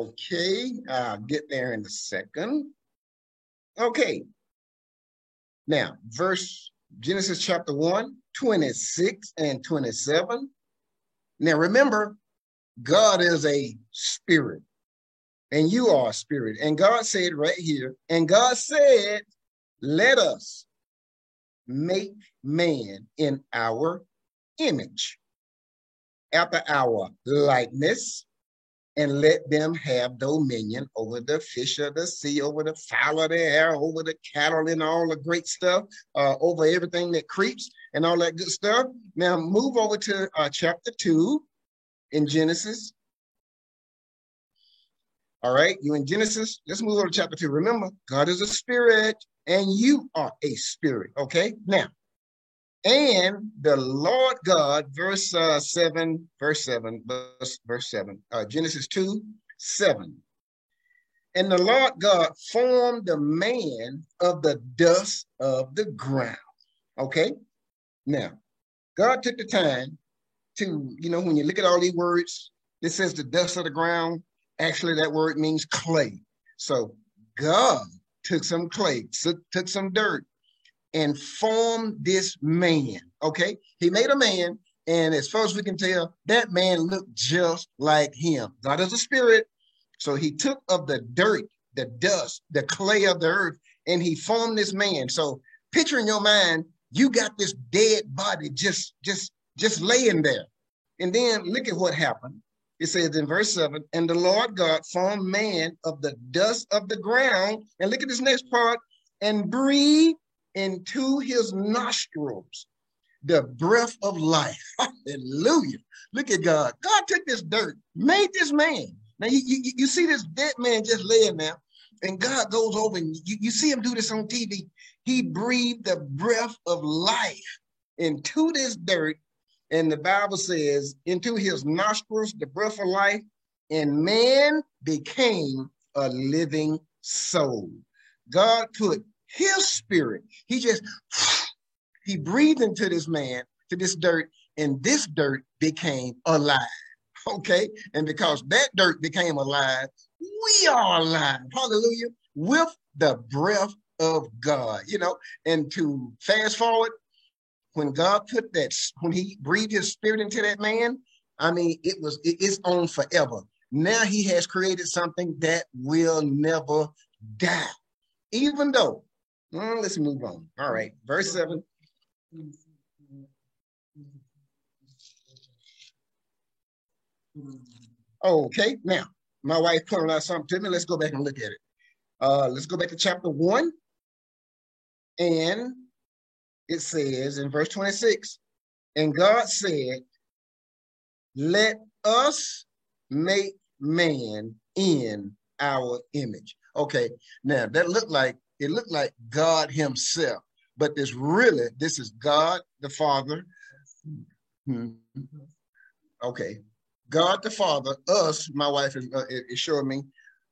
[0.00, 2.72] Okay, I'll get there in a second.
[3.78, 4.22] Okay.
[5.66, 10.48] Now, verse Genesis chapter 1, 26 and 27.
[11.38, 12.16] Now, remember,
[12.82, 14.62] God is a spirit,
[15.52, 16.56] and you are a spirit.
[16.62, 19.20] And God said right here, and God said,
[19.82, 20.64] Let us
[21.66, 24.02] make man in our
[24.56, 25.18] image,
[26.32, 28.24] after our likeness,
[29.00, 33.30] and let them have dominion over the fish of the sea, over the fowl of
[33.30, 35.84] the air, over the cattle and all the great stuff,
[36.14, 38.86] uh, over everything that creeps and all that good stuff.
[39.16, 41.42] Now move over to uh, chapter two
[42.12, 42.92] in Genesis.
[45.42, 46.60] All right, you in Genesis.
[46.66, 47.48] Let's move over to chapter two.
[47.48, 51.12] Remember, God is a spirit and you are a spirit.
[51.16, 51.86] Okay, now
[52.84, 59.20] And the Lord God, verse uh, 7, verse 7, verse, verse 7, uh, Genesis 2,
[59.58, 60.16] 7.
[61.34, 66.36] And the Lord God formed the man of the dust of the ground.
[66.98, 67.32] Okay?
[68.06, 68.32] Now,
[68.96, 69.98] God took the time
[70.58, 72.50] to, you know, when you look at all these words,
[72.82, 74.22] it says the dust of the ground.
[74.58, 76.20] Actually, that word means clay.
[76.56, 76.94] So
[77.36, 77.82] God
[78.24, 80.24] took some clay, took, took some dirt,
[80.94, 83.00] and formed this man.
[83.22, 87.14] Okay, he made a man, and as far as we can tell, that man looked
[87.14, 88.52] just like him.
[88.62, 89.46] God is a spirit,
[89.98, 94.14] so he took of the dirt, the dust, the clay of the earth, and he
[94.14, 95.08] formed this man.
[95.08, 95.40] So
[95.72, 100.46] picture in your mind, you got this dead body just, just, just laying there.
[100.98, 102.34] And then look at what happened.
[102.80, 106.88] It says in verse 7 And the Lord God formed man of the dust of
[106.88, 107.64] the ground.
[107.78, 108.78] And look at this next part
[109.20, 110.18] and breathed
[110.54, 112.66] into his nostrils
[113.24, 114.62] the breath of life.
[114.78, 115.78] Hallelujah.
[116.12, 116.72] Look at God.
[116.82, 118.86] God took this dirt, made this man.
[119.18, 121.58] Now you, you, you see this dead man just laying there,
[122.02, 124.68] and God goes over and you, you see him do this on TV.
[125.04, 127.58] He breathed the breath of life
[127.98, 129.16] into this dirt,
[129.70, 133.20] and the Bible says, into his nostrils, the breath of life,
[133.70, 137.70] and man became a living soul.
[138.30, 140.22] God put his spirit.
[140.46, 140.82] He just
[142.04, 146.58] he breathed into this man, to this dirt, and this dirt became alive.
[147.28, 149.88] Okay, and because that dirt became alive,
[150.20, 151.40] we are alive.
[151.52, 152.08] Hallelujah.
[152.34, 156.92] With the breath of God, you know, and to fast forward,
[157.74, 160.98] when God put that, when he breathed his spirit into that man,
[161.38, 163.42] I mean, it was, it's on forever.
[163.72, 166.88] Now he has created something that will never
[167.36, 167.66] die.
[168.32, 169.04] Even though
[169.52, 170.46] Mm, let's move on.
[170.58, 171.62] All right, verse 7.
[178.22, 179.04] Okay, now
[179.42, 180.68] my wife pointed out something to me.
[180.68, 181.58] Let's go back and look at it.
[182.20, 183.72] Uh, let's go back to chapter 1.
[185.18, 185.74] And
[186.68, 188.38] it says in verse 26
[188.96, 190.00] And God said,
[191.34, 192.66] Let us
[193.10, 196.56] make man in our image.
[196.76, 197.10] Okay,
[197.42, 200.42] now that looked like it looked like God Himself,
[200.76, 203.44] but this really, this is God the Father.
[204.66, 204.90] Hmm.
[206.22, 206.58] Okay,
[207.08, 210.02] God the Father, us, my wife is, uh, is showing me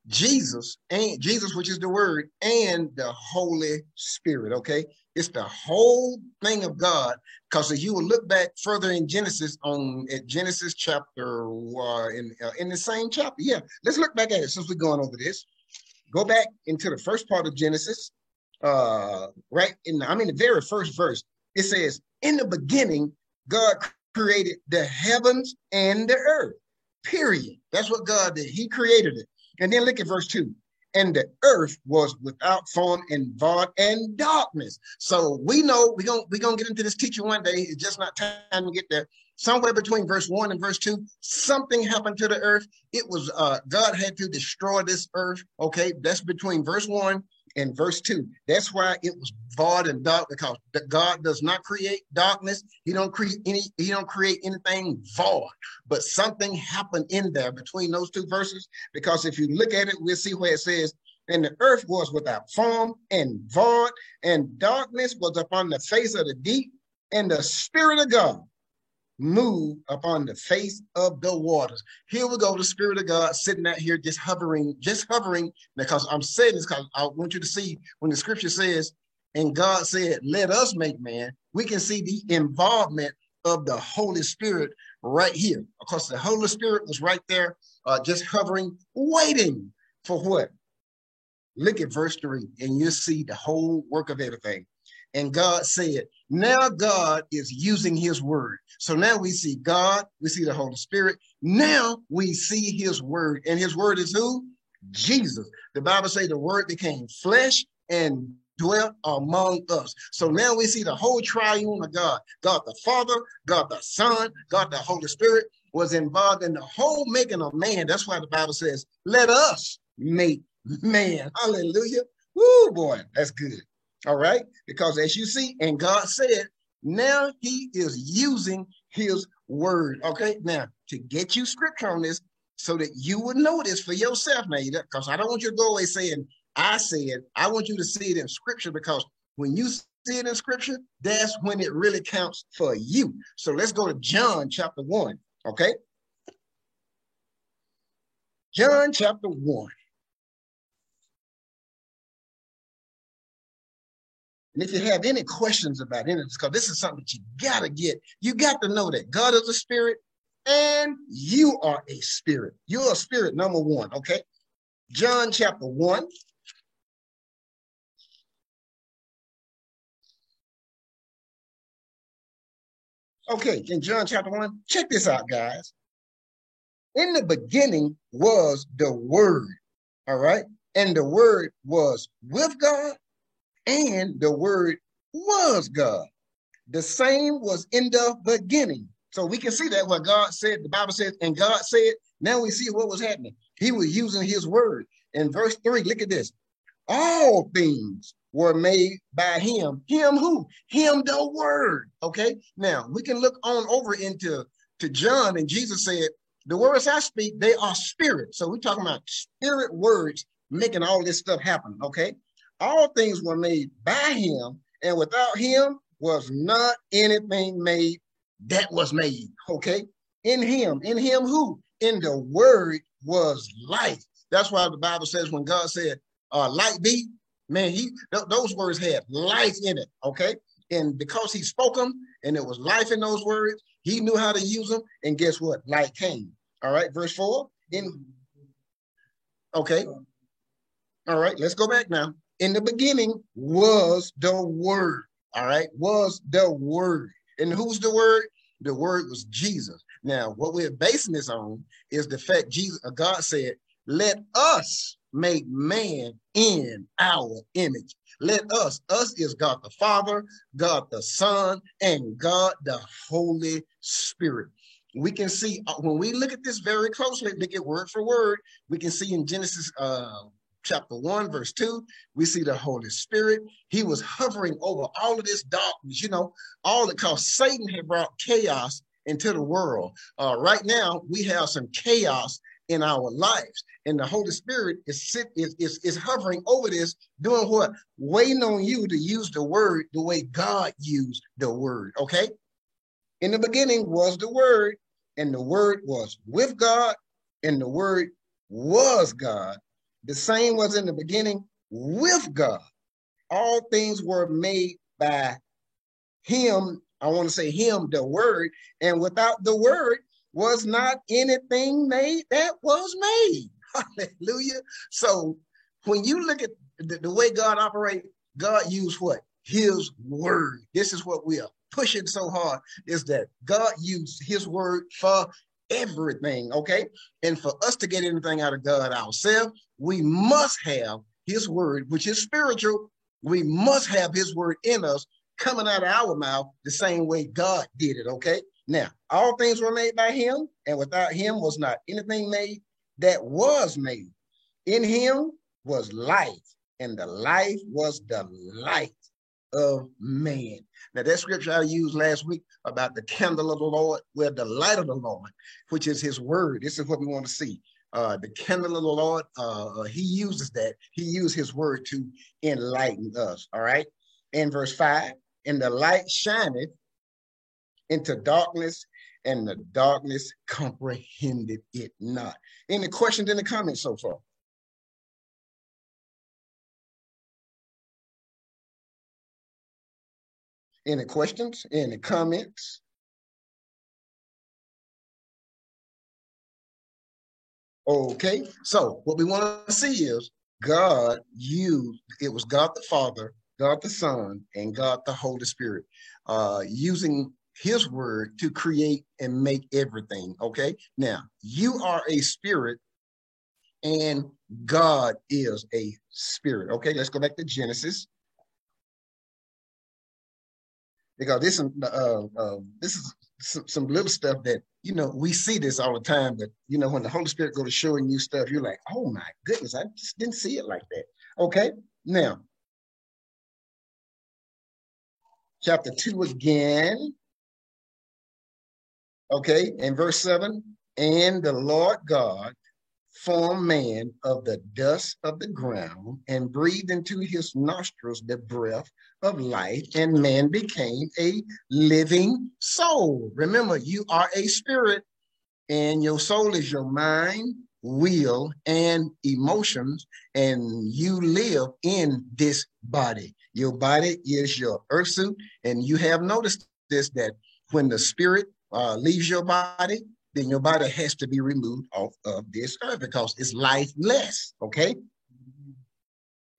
[0.07, 4.53] Jesus and Jesus, which is the Word, and the Holy Spirit.
[4.53, 7.15] Okay, it's the whole thing of God.
[7.49, 12.35] Because if you will look back further in Genesis, on at Genesis chapter uh, in
[12.43, 15.17] uh, in the same chapter, yeah, let's look back at it since we're going over
[15.17, 15.45] this.
[16.11, 18.11] Go back into the first part of Genesis,
[18.63, 19.75] uh, right?
[19.85, 21.23] In the, I mean, the very first verse,
[21.55, 23.11] it says, "In the beginning,
[23.47, 23.77] God
[24.15, 26.55] created the heavens and the earth."
[27.03, 27.55] Period.
[27.71, 28.47] That's what God did.
[28.47, 29.27] He created it.
[29.59, 30.53] And then look at verse two.
[30.95, 34.79] And the earth was without form and void and darkness.
[34.97, 37.51] So we know we're gonna we're gonna get into this teaching one day.
[37.51, 39.07] It's just not time to get there
[39.39, 42.67] somewhere between verse one and verse two, something happened to the earth.
[42.91, 45.41] It was uh, God had to destroy this earth.
[45.59, 47.23] Okay, that's between verse one
[47.55, 48.27] and verse two.
[48.47, 50.57] That's why it was void and dark because
[50.89, 52.63] God does not create darkness.
[52.83, 53.61] He don't create any.
[53.77, 55.47] He don't create anything void.
[55.87, 59.95] But something happened in there between those two verses because if you look at it,
[59.99, 60.93] we'll see where it says.
[61.29, 63.91] And the earth was without form and void,
[64.23, 66.71] and darkness was upon the face of the deep,
[67.13, 68.41] and the Spirit of God
[69.19, 71.83] move upon the face of the waters.
[72.07, 76.07] Here we go, the Spirit of God sitting out here just hovering, just hovering, because
[76.09, 78.93] I'm saying this because I want you to see when the scripture says,
[79.35, 83.13] and God said, Let us make man, we can see the involvement
[83.45, 85.63] of the Holy Spirit right here.
[85.81, 87.55] Of course, the Holy Spirit was right there,
[87.85, 89.71] uh, just hovering, waiting
[90.03, 90.49] for what?
[91.55, 94.65] Look at verse 3, and you'll see the whole work of everything.
[95.13, 98.57] And God said, now God is using his word.
[98.77, 101.17] So now we see God, we see the Holy Spirit.
[101.41, 103.43] Now we see his word.
[103.47, 104.45] And his word is who?
[104.91, 105.49] Jesus.
[105.73, 109.95] The Bible says the word became flesh and dwelt among us.
[110.11, 112.19] So now we see the whole triune of God.
[112.41, 113.15] God the Father,
[113.47, 117.87] God the Son, God the Holy Spirit was involved in the whole making of man.
[117.87, 120.41] That's why the Bible says, let us make
[120.81, 121.31] man.
[121.39, 122.01] Hallelujah.
[122.35, 123.61] Woo, boy, that's good.
[124.07, 124.43] All right.
[124.67, 126.47] Because as you see, and God said,
[126.83, 129.99] now he is using his word.
[130.03, 130.37] Okay.
[130.43, 132.21] Now, to get you scripture on this
[132.55, 135.55] so that you would know this for yourself, now, because I don't want you to
[135.55, 139.55] go away saying, I said, I want you to see it in scripture because when
[139.55, 143.13] you see it in scripture, that's when it really counts for you.
[143.37, 145.73] So let's go to John chapter 1, okay?
[148.53, 149.67] John chapter 1.
[154.59, 157.13] And if you have any questions about any of this, because this is something that
[157.13, 159.99] you got to get, you got to know that God is a spirit
[160.45, 162.55] and you are a spirit.
[162.67, 164.21] You're a spirit, number one, okay?
[164.91, 166.05] John chapter 1.
[173.31, 175.71] Okay, in John chapter 1, check this out, guys.
[176.95, 179.47] In the beginning was the Word,
[180.05, 180.43] all right?
[180.75, 182.97] And the Word was with God,
[183.69, 184.77] and the Word
[185.13, 186.07] was God.
[186.69, 188.87] The same was in the beginning.
[189.11, 192.41] So we can see that what God said, the Bible says, and God said, now
[192.41, 193.35] we see what was happening.
[193.59, 194.85] He was using his word.
[195.13, 196.31] In verse 3, look at this.
[196.87, 199.81] All things were made by him.
[199.87, 200.47] Him who?
[200.67, 201.89] Him the word.
[202.03, 202.37] Okay.
[202.57, 204.45] Now we can look on over into
[204.79, 206.09] to John, and Jesus said,
[206.45, 208.33] The words I speak, they are spirit.
[208.33, 211.77] So we're talking about spirit words making all this stuff happen.
[211.83, 212.13] Okay.
[212.59, 217.99] All things were made by him, and without him was not anything made
[218.47, 219.27] that was made.
[219.49, 219.83] Okay.
[220.23, 221.61] In him, in him who?
[221.79, 224.03] In the word was life.
[224.31, 225.99] That's why the Bible says when God said,
[226.31, 227.07] uh, light be,
[227.47, 229.87] man, he th- those words had life in it.
[230.03, 230.35] Okay.
[230.71, 231.93] And because he spoke them
[232.23, 234.81] and there was life in those words, he knew how to use them.
[235.03, 235.61] And guess what?
[235.65, 236.31] Light came.
[236.63, 237.49] All right, verse four.
[237.71, 238.05] In
[239.55, 239.85] okay.
[241.07, 242.13] All right, let's go back now.
[242.39, 245.05] In the beginning was the word.
[245.33, 247.11] All right, was the word.
[247.37, 248.23] And who's the word?
[248.61, 249.83] The word was Jesus.
[250.03, 253.55] Now, what we're basing this on is the fact Jesus, uh, God said,
[253.87, 258.81] "Let us make man in our image." Let us.
[258.89, 260.25] Us is God the Father,
[260.55, 264.49] God the Son, and God the Holy Spirit.
[264.95, 268.03] We can see uh, when we look at this very closely, look at word for
[268.03, 268.39] word.
[268.69, 270.23] We can see in Genesis uh,
[270.63, 271.83] chapter 1, verse 2,
[272.15, 273.41] we see the Holy Spirit.
[273.69, 278.17] He was hovering over all of this darkness, you know, all because Satan had brought
[278.19, 279.97] chaos into the world.
[280.17, 285.09] Uh, right now, we have some chaos in our lives, and the Holy Spirit is,
[285.09, 287.71] sit, is, is, is hovering over this, doing what?
[287.97, 292.29] Waiting on you to use the word the way God used the word, okay?
[293.21, 294.75] In the beginning was the word,
[295.17, 296.95] and the word was with God,
[297.43, 298.09] and the word
[298.49, 299.57] was God
[300.09, 302.61] the same was in the beginning with God.
[303.29, 305.35] All things were made by
[306.23, 306.81] him.
[306.99, 308.49] I want to say him, the word,
[308.81, 309.99] and without the word
[310.33, 313.49] was not anything made that was made.
[313.75, 314.61] Hallelujah.
[314.89, 315.37] So
[315.85, 319.19] when you look at the, the way God operates, God used what?
[319.43, 320.61] His word.
[320.73, 325.27] This is what we are pushing so hard is that God used his word for
[325.69, 326.87] everything, okay?
[327.23, 331.85] And for us to get anything out of God ourselves, we must have his word,
[331.89, 332.91] which is spiritual.
[333.21, 335.05] We must have his word in us
[335.37, 338.41] coming out of our mouth the same way God did it, okay?
[338.67, 342.61] Now, all things were made by him, and without him was not anything made
[342.99, 344.11] that was made.
[344.65, 345.31] In him
[345.63, 348.93] was life, and the life was the light
[349.53, 350.59] of man.
[350.93, 354.45] Now, that scripture I used last week about the candle of the Lord, where the
[354.45, 355.31] light of the Lord,
[355.69, 357.61] which is his word, this is what we want to see.
[357.91, 360.75] Uh, the candle of the Lord, uh, he uses that.
[360.91, 362.05] He used his word to
[362.43, 363.47] enlighten us.
[363.51, 363.87] All right.
[364.33, 365.13] In verse five,
[365.45, 366.69] and the light shineth
[367.89, 368.85] into darkness,
[369.25, 372.35] and the darkness comprehended it not.
[372.69, 374.17] Any questions in the comments so far?
[380.89, 381.67] Any questions?
[381.71, 382.81] Any comments?
[387.87, 390.31] Okay, so what we want to see is
[390.63, 395.85] God used, it was God the Father, God the Son, and God the Holy Spirit
[396.25, 400.35] uh, using his word to create and make everything.
[400.41, 402.79] Okay, now you are a spirit
[403.83, 404.25] and
[404.65, 406.71] God is a spirit.
[406.71, 408.07] Okay, let's go back to Genesis
[411.19, 415.59] because this uh, uh, this is some, some, little stuff that you know we see
[415.59, 416.37] this all the time.
[416.37, 419.11] But you know when the Holy Spirit go to showing you stuff, you're like, oh
[419.11, 421.03] my goodness, I just didn't see it like that.
[421.37, 421.71] Okay,
[422.05, 422.39] now
[425.61, 427.13] chapter two again.
[429.31, 430.63] Okay, in verse seven,
[430.97, 432.53] and the Lord God
[433.23, 438.89] formed man of the dust of the ground and breathed into his nostrils the breath
[439.21, 443.31] of life, and man became a living soul.
[443.35, 445.03] Remember, you are a spirit,
[445.69, 453.35] and your soul is your mind, will, and emotions, and you live in this body.
[453.53, 457.33] Your body is your earth suit, and you have noticed this that
[457.71, 459.99] when the spirit uh, leaves your body,
[460.33, 464.53] then your body has to be removed off of this earth because it's lifeless.
[464.61, 464.95] Okay.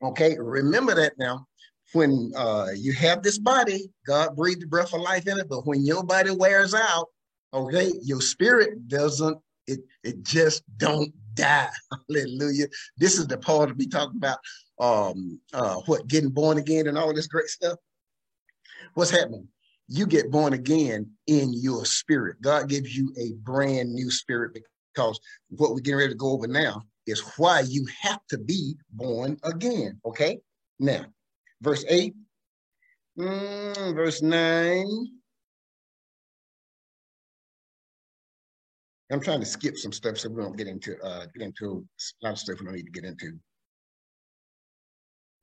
[0.02, 0.36] Okay.
[0.38, 1.46] Remember that now.
[1.92, 5.66] When uh, you have this body, God breathed the breath of life in it, but
[5.66, 7.06] when your body wears out,
[7.52, 11.68] okay, your spirit doesn't, it, it just don't die.
[12.08, 12.66] Hallelujah.
[12.96, 14.38] This is the part to be talking about
[14.78, 17.76] um uh what getting born again and all this great stuff.
[18.94, 19.48] What's happening?
[19.90, 22.40] You get born again in your spirit.
[22.40, 24.56] God gives you a brand new spirit
[24.94, 25.18] because
[25.48, 29.36] what we're getting ready to go over now is why you have to be born
[29.42, 30.00] again.
[30.06, 30.38] Okay.
[30.78, 31.06] Now,
[31.60, 32.14] verse 8,
[33.18, 34.86] mm, verse 9.
[39.12, 41.84] I'm trying to skip some stuff so we don't get into uh, get into
[42.22, 43.40] a lot of stuff we don't need to get into.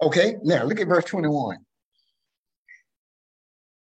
[0.01, 1.57] Okay, now look at verse 21.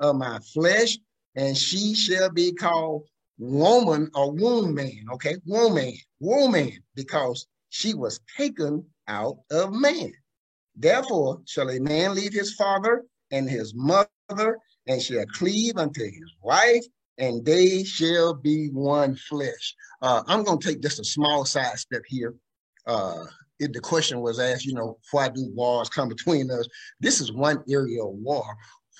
[0.00, 0.98] of my flesh,
[1.36, 3.04] and she shall be called
[3.38, 5.04] woman or womb man.
[5.12, 10.12] Okay, woman, woman, because she was taken out of man.
[10.76, 16.34] Therefore shall a man leave his father and his mother, and shall cleave unto his
[16.42, 16.84] wife,
[17.18, 19.74] and they shall be one flesh.
[20.02, 22.34] Uh, I'm going to take just a small side step here.
[22.86, 23.24] Uh,
[23.60, 26.66] if the question was asked, you know, why do wars come between us?
[26.98, 28.44] This is one area of war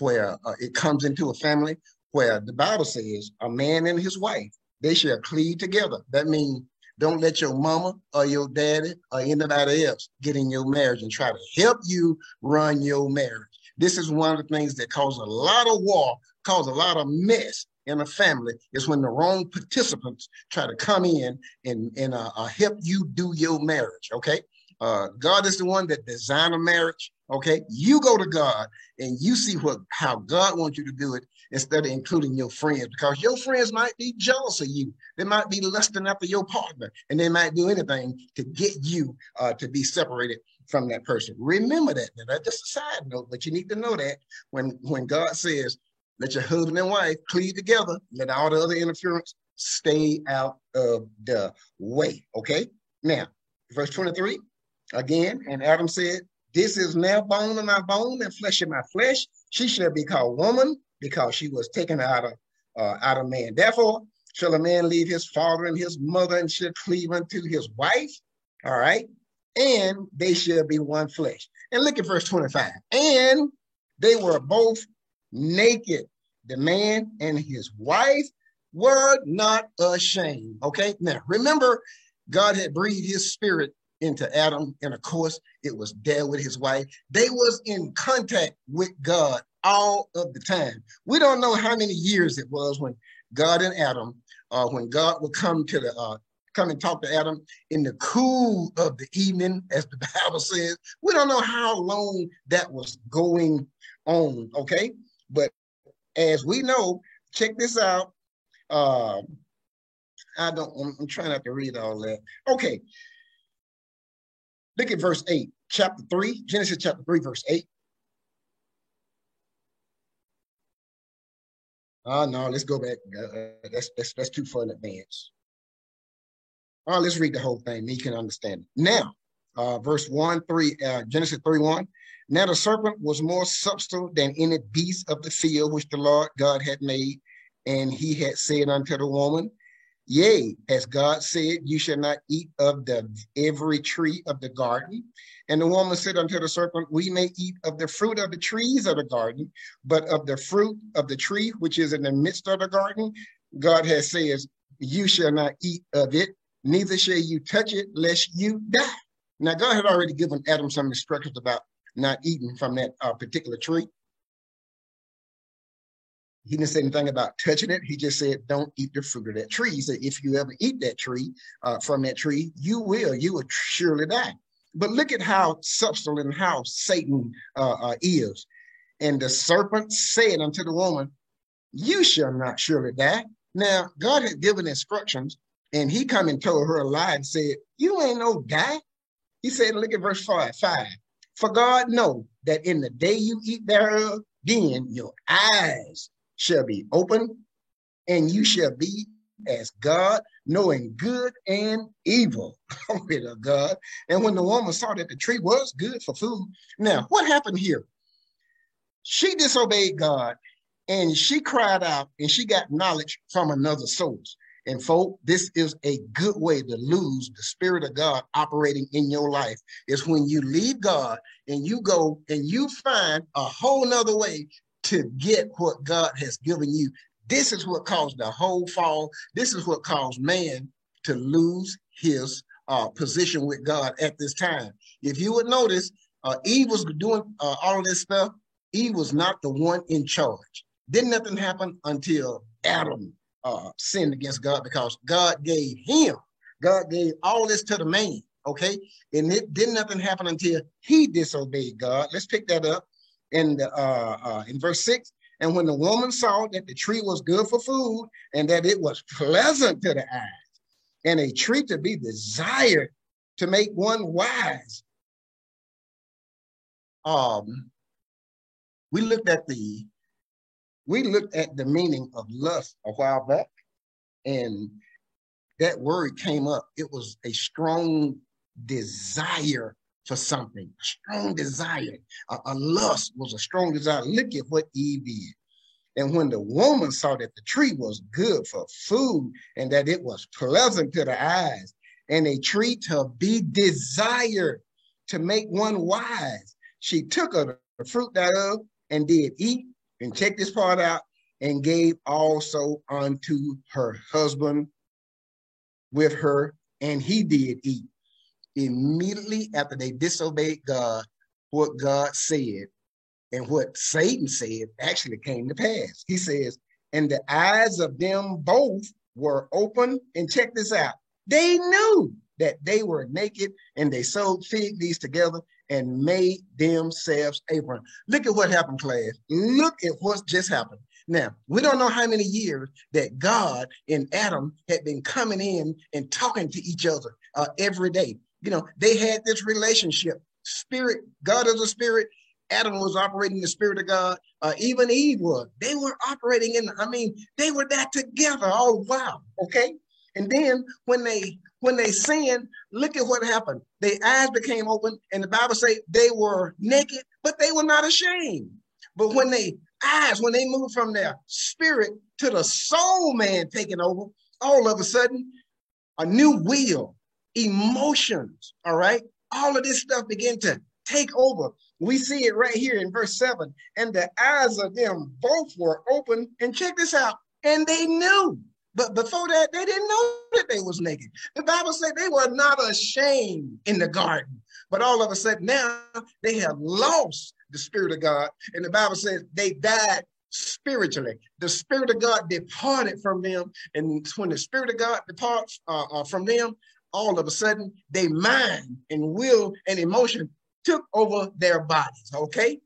[0.01, 1.76] where uh, it comes into a family
[2.12, 5.98] where the Bible says a man and his wife, they shall cleave together.
[6.11, 6.62] That means
[6.98, 11.11] don't let your mama or your daddy or anybody else get in your marriage and
[11.11, 13.48] try to help you run your marriage.
[13.78, 16.98] This is one of the things that cause a lot of war, cause a lot
[16.98, 21.90] of mess in a family is when the wrong participants try to come in and,
[21.96, 24.40] and uh, uh, help you do your marriage, okay?
[24.81, 27.12] Uh, God is the one that designed a marriage.
[27.31, 28.66] Okay, you go to God
[28.99, 32.51] and you see what how God wants you to do it instead of including your
[32.51, 34.93] friends because your friends might be jealous of you.
[35.16, 39.16] They might be lusting after your partner, and they might do anything to get you
[39.39, 41.37] uh, to be separated from that person.
[41.39, 42.11] Remember that.
[42.16, 44.16] Now, that's just a side note, but you need to know that
[44.51, 45.78] when when God says,
[46.18, 51.07] "Let your husband and wife cleave together," let all the other interference stay out of
[51.24, 52.24] the way.
[52.35, 52.66] Okay.
[53.05, 53.28] Now,
[53.72, 54.41] verse twenty-three.
[54.93, 56.22] Again, and Adam said,
[56.55, 59.26] This is now bone of my bone and flesh of my flesh.
[59.51, 62.32] She shall be called woman because she was taken out of
[62.78, 63.55] uh, out of man.
[63.55, 67.68] Therefore, shall a man leave his father and his mother and shall cleave unto his
[67.76, 68.11] wife.
[68.64, 69.07] All right.
[69.57, 71.49] And they shall be one flesh.
[71.72, 72.70] And look at verse 25.
[72.93, 73.51] And
[73.99, 74.78] they were both
[75.32, 76.07] naked.
[76.47, 78.26] The man and his wife
[78.72, 80.59] were not ashamed.
[80.62, 80.95] Okay.
[81.01, 81.82] Now remember,
[82.30, 86.59] God had breathed his spirit into Adam, and of course, it was there with his
[86.59, 86.86] wife.
[87.11, 90.82] They was in contact with God all of the time.
[91.05, 92.96] We don't know how many years it was when
[93.34, 94.14] God and Adam,
[94.51, 96.16] uh, when God would come to the uh,
[96.55, 100.76] come and talk to Adam in the cool of the evening, as the Bible says.
[101.03, 103.66] We don't know how long that was going
[104.07, 104.51] on.
[104.55, 104.92] Okay,
[105.30, 105.51] but
[106.16, 107.01] as we know,
[107.32, 108.12] check this out.
[108.68, 109.22] Uh,
[110.38, 110.72] I don't.
[110.80, 112.20] I'm, I'm trying not to read all that.
[112.48, 112.80] Okay,
[114.78, 117.66] Look at verse 8, chapter 3, Genesis chapter 3, verse 8.
[122.06, 122.96] Oh, no, let's go back.
[123.16, 125.32] Uh, that's, that's, that's too far in advance.
[126.86, 127.88] Oh, let's read the whole thing.
[127.88, 128.66] You can understand it.
[128.74, 129.12] Now,
[129.56, 131.86] uh, verse 1, 3, uh, Genesis 3, 1.
[132.30, 136.28] Now the serpent was more subtle than any beast of the field which the Lord
[136.38, 137.20] God had made.
[137.66, 139.50] And he had said unto the woman,
[140.12, 145.04] Yea, as God said, you shall not eat of the every tree of the garden.
[145.48, 148.36] And the woman said unto the serpent, We may eat of the fruit of the
[148.36, 149.52] trees of the garden,
[149.84, 153.12] but of the fruit of the tree which is in the midst of the garden,
[153.61, 154.48] God has says,
[154.80, 156.30] You shall not eat of it,
[156.64, 158.92] neither shall you touch it lest you die.
[159.38, 161.61] Now, God had already given Adam some instructions about
[161.94, 163.86] not eating from that uh, particular tree.
[166.51, 167.82] He didn't say anything about touching it.
[167.84, 169.70] He just said, don't eat the fruit of that tree.
[169.70, 171.32] He said, if you ever eat that tree
[171.62, 174.32] uh, from that tree, you will, you will surely die.
[174.74, 178.46] But look at how subtle and how Satan uh, uh, is.
[178.98, 181.12] And the serpent said unto the woman,
[181.72, 183.26] you shall not surely die.
[183.55, 185.38] Now, God had given instructions,
[185.72, 188.78] and he come and told her a lie and said, you ain't no die.
[189.42, 190.88] He said, look at verse five, five.
[191.36, 196.11] For God know that in the day you eat thereof, then your eyes
[196.41, 197.36] shall be open,
[198.09, 199.07] and you shall be
[199.47, 202.59] as God, knowing good and evil.
[202.86, 203.76] Glory to God.
[204.09, 207.59] And when the woman saw that the tree was good for food, now what happened
[207.59, 207.84] here?
[209.03, 210.36] She disobeyed God
[210.88, 214.36] and she cried out and she got knowledge from another source.
[214.66, 219.11] And folk, this is a good way to lose the spirit of God operating in
[219.11, 219.59] your life.
[219.88, 221.18] Is when you leave God
[221.49, 224.49] and you go and you find a whole nother way
[224.91, 226.91] to get what God has given you.
[227.28, 229.11] This is what caused the whole fall.
[229.36, 230.68] This is what caused man
[231.05, 234.72] to lose his uh, position with God at this time.
[235.03, 235.93] If you would notice,
[236.24, 238.32] uh, Eve was doing uh, all this stuff.
[238.72, 240.64] Eve was not the one in charge.
[240.91, 243.12] Didn't nothing happen until Adam
[243.45, 246.16] uh, sinned against God because God gave him,
[246.64, 248.20] God gave all this to the man.
[248.47, 248.76] Okay,
[249.12, 252.09] and it did nothing happen until he disobeyed God.
[252.12, 252.86] Let's pick that up
[253.33, 255.12] in the uh, uh, in verse six.
[255.41, 258.78] And when the woman saw that the tree was good for food and that it
[258.81, 260.51] was pleasant to the eyes,
[261.05, 262.91] and a tree to be desired
[263.39, 264.83] to make one wise.
[267.05, 267.70] Um,
[268.93, 269.87] we looked at the
[270.87, 273.49] we looked at the meaning of lust a while back,
[274.26, 274.68] and
[275.59, 276.68] that word came up.
[276.76, 278.16] It was a strong
[278.66, 279.76] desire
[280.11, 281.96] for something, a strong desire.
[282.30, 284.02] A, a lust was a strong desire.
[284.04, 285.34] Look at what Eve did.
[285.96, 290.02] And when the woman saw that the tree was good for food and that it
[290.02, 291.74] was pleasant to the eyes
[292.08, 294.62] and a tree to be desired
[295.11, 298.58] to make one wise, she took of the fruit thereof
[298.90, 299.66] and did eat
[300.00, 301.02] and check this part out
[301.40, 304.66] and gave also unto her husband
[305.92, 307.84] with her, and he did eat
[308.57, 311.05] immediately after they disobeyed God,
[311.51, 312.66] what God said
[313.32, 316.05] and what Satan said actually came to pass.
[316.07, 316.59] He says,
[316.92, 318.82] and the eyes of them both
[319.14, 320.01] were open.
[320.14, 320.94] And check this out
[321.26, 327.40] they knew that they were naked and they sewed fig leaves together and made themselves
[327.51, 327.82] apron.
[328.09, 329.12] Look at what happened, class.
[329.28, 330.80] Look at what just happened.
[331.07, 335.76] Now, we don't know how many years that God and Adam had been coming in
[335.94, 340.22] and talking to each other uh, every day you know, they had this relationship.
[340.45, 342.09] Spirit, God is a spirit.
[342.51, 344.18] Adam was operating the spirit of God.
[344.43, 345.49] Uh, even Eve was.
[345.61, 349.20] They were operating in, I mean, they were that together all wow.
[349.45, 349.74] Okay.
[350.16, 353.61] And then when they when they sinned, look at what happened.
[353.80, 357.86] Their eyes became open, and the Bible say they were naked, but they were not
[357.86, 358.51] ashamed.
[358.97, 363.80] But when they eyes, when they moved from their spirit to the soul man taking
[363.80, 364.05] over,
[364.41, 365.32] all of a sudden,
[365.99, 366.97] a new will,
[367.35, 369.03] emotions, all right?
[369.33, 371.51] All of this stuff began to take over.
[371.78, 373.53] We see it right here in verse 7.
[373.76, 376.28] And the eyes of them both were open.
[376.41, 377.16] And check this out.
[377.45, 378.39] And they knew.
[378.74, 381.11] But before that, they didn't know that they was naked.
[381.35, 384.41] The Bible said they were not ashamed in the garden.
[384.70, 385.81] But all of a sudden now
[386.22, 388.31] they have lost the Spirit of God.
[388.55, 391.18] And the Bible says they died spiritually.
[391.41, 393.53] The Spirit of God departed from them.
[393.74, 396.57] And when the Spirit of God departs uh, uh, from them,
[396.93, 400.30] all of a sudden their mind and will and emotion
[400.64, 402.11] took over their bodies.
[402.14, 402.59] Okay.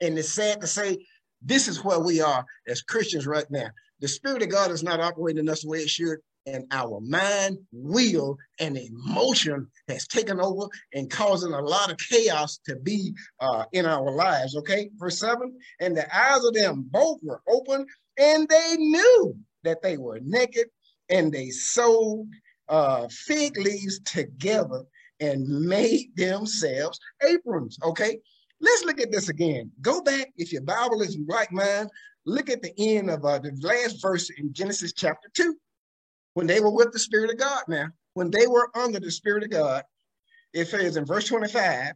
[0.00, 1.06] And it's sad to say,
[1.42, 3.68] this is where we are as Christians right now.
[4.00, 7.58] The Spirit of God is not operating us the way it should, and our mind,
[7.72, 13.64] will, and emotion has taken over and causing a lot of chaos to be uh,
[13.72, 14.54] in our lives.
[14.56, 17.86] Okay, verse seven, and the eyes of them both were open,
[18.18, 20.66] and they knew that they were naked,
[21.08, 22.28] and they sewed
[22.68, 24.84] uh, fig leaves together
[25.20, 27.78] and made themselves aprons.
[27.82, 28.18] Okay,
[28.60, 29.70] let's look at this again.
[29.80, 31.90] Go back, if your Bible is right mind,
[32.24, 35.56] look at the end of uh, the last verse in Genesis chapter 2.
[36.34, 39.44] When they were with the Spirit of God now, when they were under the Spirit
[39.44, 39.84] of God,
[40.52, 41.92] it says in verse 25,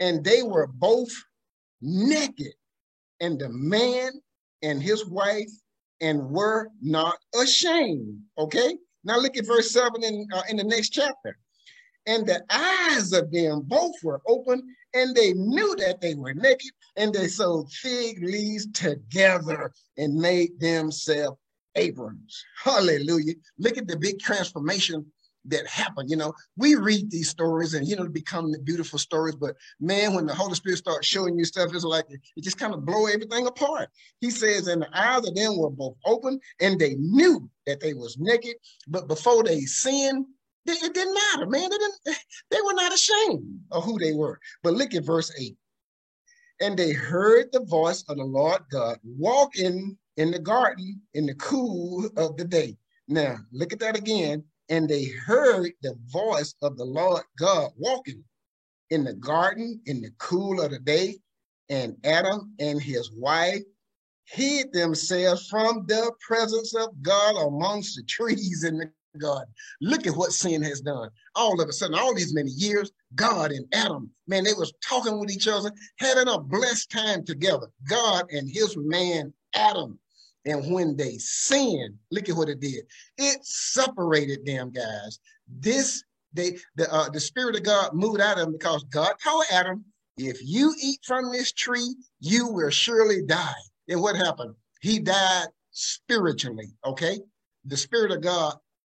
[0.00, 1.10] and they were both
[1.80, 2.52] naked,
[3.20, 4.10] and the man
[4.62, 5.50] and his wife,
[6.00, 8.20] and were not ashamed.
[8.36, 11.38] Okay, Now look at verse 7 in, uh, in the next chapter.
[12.06, 16.70] And the eyes of them both were open, and they knew that they were naked,
[16.96, 21.38] and they sewed fig leaves together and made themselves
[21.76, 22.44] aprons.
[22.62, 23.34] Hallelujah.
[23.58, 25.06] Look at the big transformation
[25.46, 26.10] that happened.
[26.10, 30.26] You know, we read these stories and you know become beautiful stories, but man, when
[30.26, 33.46] the Holy Spirit starts showing you stuff, it's like it just kind of blow everything
[33.46, 33.90] apart.
[34.20, 37.94] He says, and the eyes of them were both open, and they knew that they
[37.94, 38.56] was naked,
[38.88, 40.26] but before they sinned,
[40.66, 41.68] it didn't matter, man.
[41.70, 41.94] They didn't.
[42.50, 44.38] They were not ashamed of who they were.
[44.62, 45.56] But look at verse eight.
[46.60, 51.34] And they heard the voice of the Lord God walking in the garden in the
[51.34, 52.76] cool of the day.
[53.08, 58.24] Now look at that again and they heard the voice of the Lord God walking
[58.90, 61.18] in the garden in the cool of the day.
[61.70, 63.62] And Adam and his wife
[64.26, 69.52] hid themselves from the presence of God amongst the trees in the garden.
[69.80, 71.10] Look at what sin has done.
[71.34, 75.18] All of a sudden, all these many years, God and Adam, man, they was talking
[75.18, 77.68] with each other, having a blessed time together.
[77.88, 79.98] God and his man, Adam.
[80.46, 82.84] And when they sinned, look at what it did.
[83.16, 85.18] It separated them, guys.
[85.48, 89.44] This, they, the, uh, the spirit of God moved out of them because God told
[89.50, 89.84] Adam,
[90.16, 93.52] if you eat from this tree, you will surely die.
[93.88, 94.54] And what happened?
[94.80, 97.18] He died spiritually, okay?
[97.64, 98.54] The spirit of God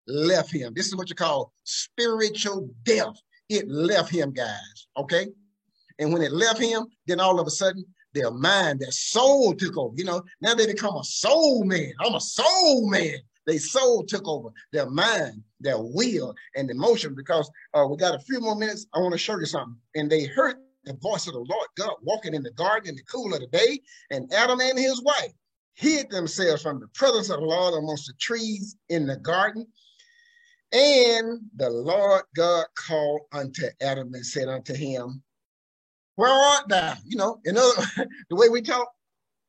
[0.07, 0.73] left him.
[0.75, 3.15] This is what you call spiritual death.
[3.49, 5.29] It left him, guys, okay?
[5.99, 7.85] And when it left him, then all of a sudden,
[8.15, 9.95] their mind, their soul took over.
[9.97, 11.93] You know, now they become a soul man.
[12.01, 13.17] I'm a soul man.
[13.47, 17.15] Their soul took over their mind, their will, and emotion.
[17.15, 18.87] Because uh, we got a few more minutes.
[18.95, 19.77] I want to show you something.
[19.95, 23.03] And they heard the voice of the Lord God walking in the garden in the
[23.03, 23.81] cool of the day.
[24.11, 25.33] And Adam and his wife
[25.75, 29.67] hid themselves from the presence of the Lord amongst the trees in the garden.
[30.73, 35.23] And the Lord God called unto Adam and said unto him,
[36.17, 36.95] where art thou?
[37.05, 37.87] You know, in other
[38.31, 38.89] the way we talk,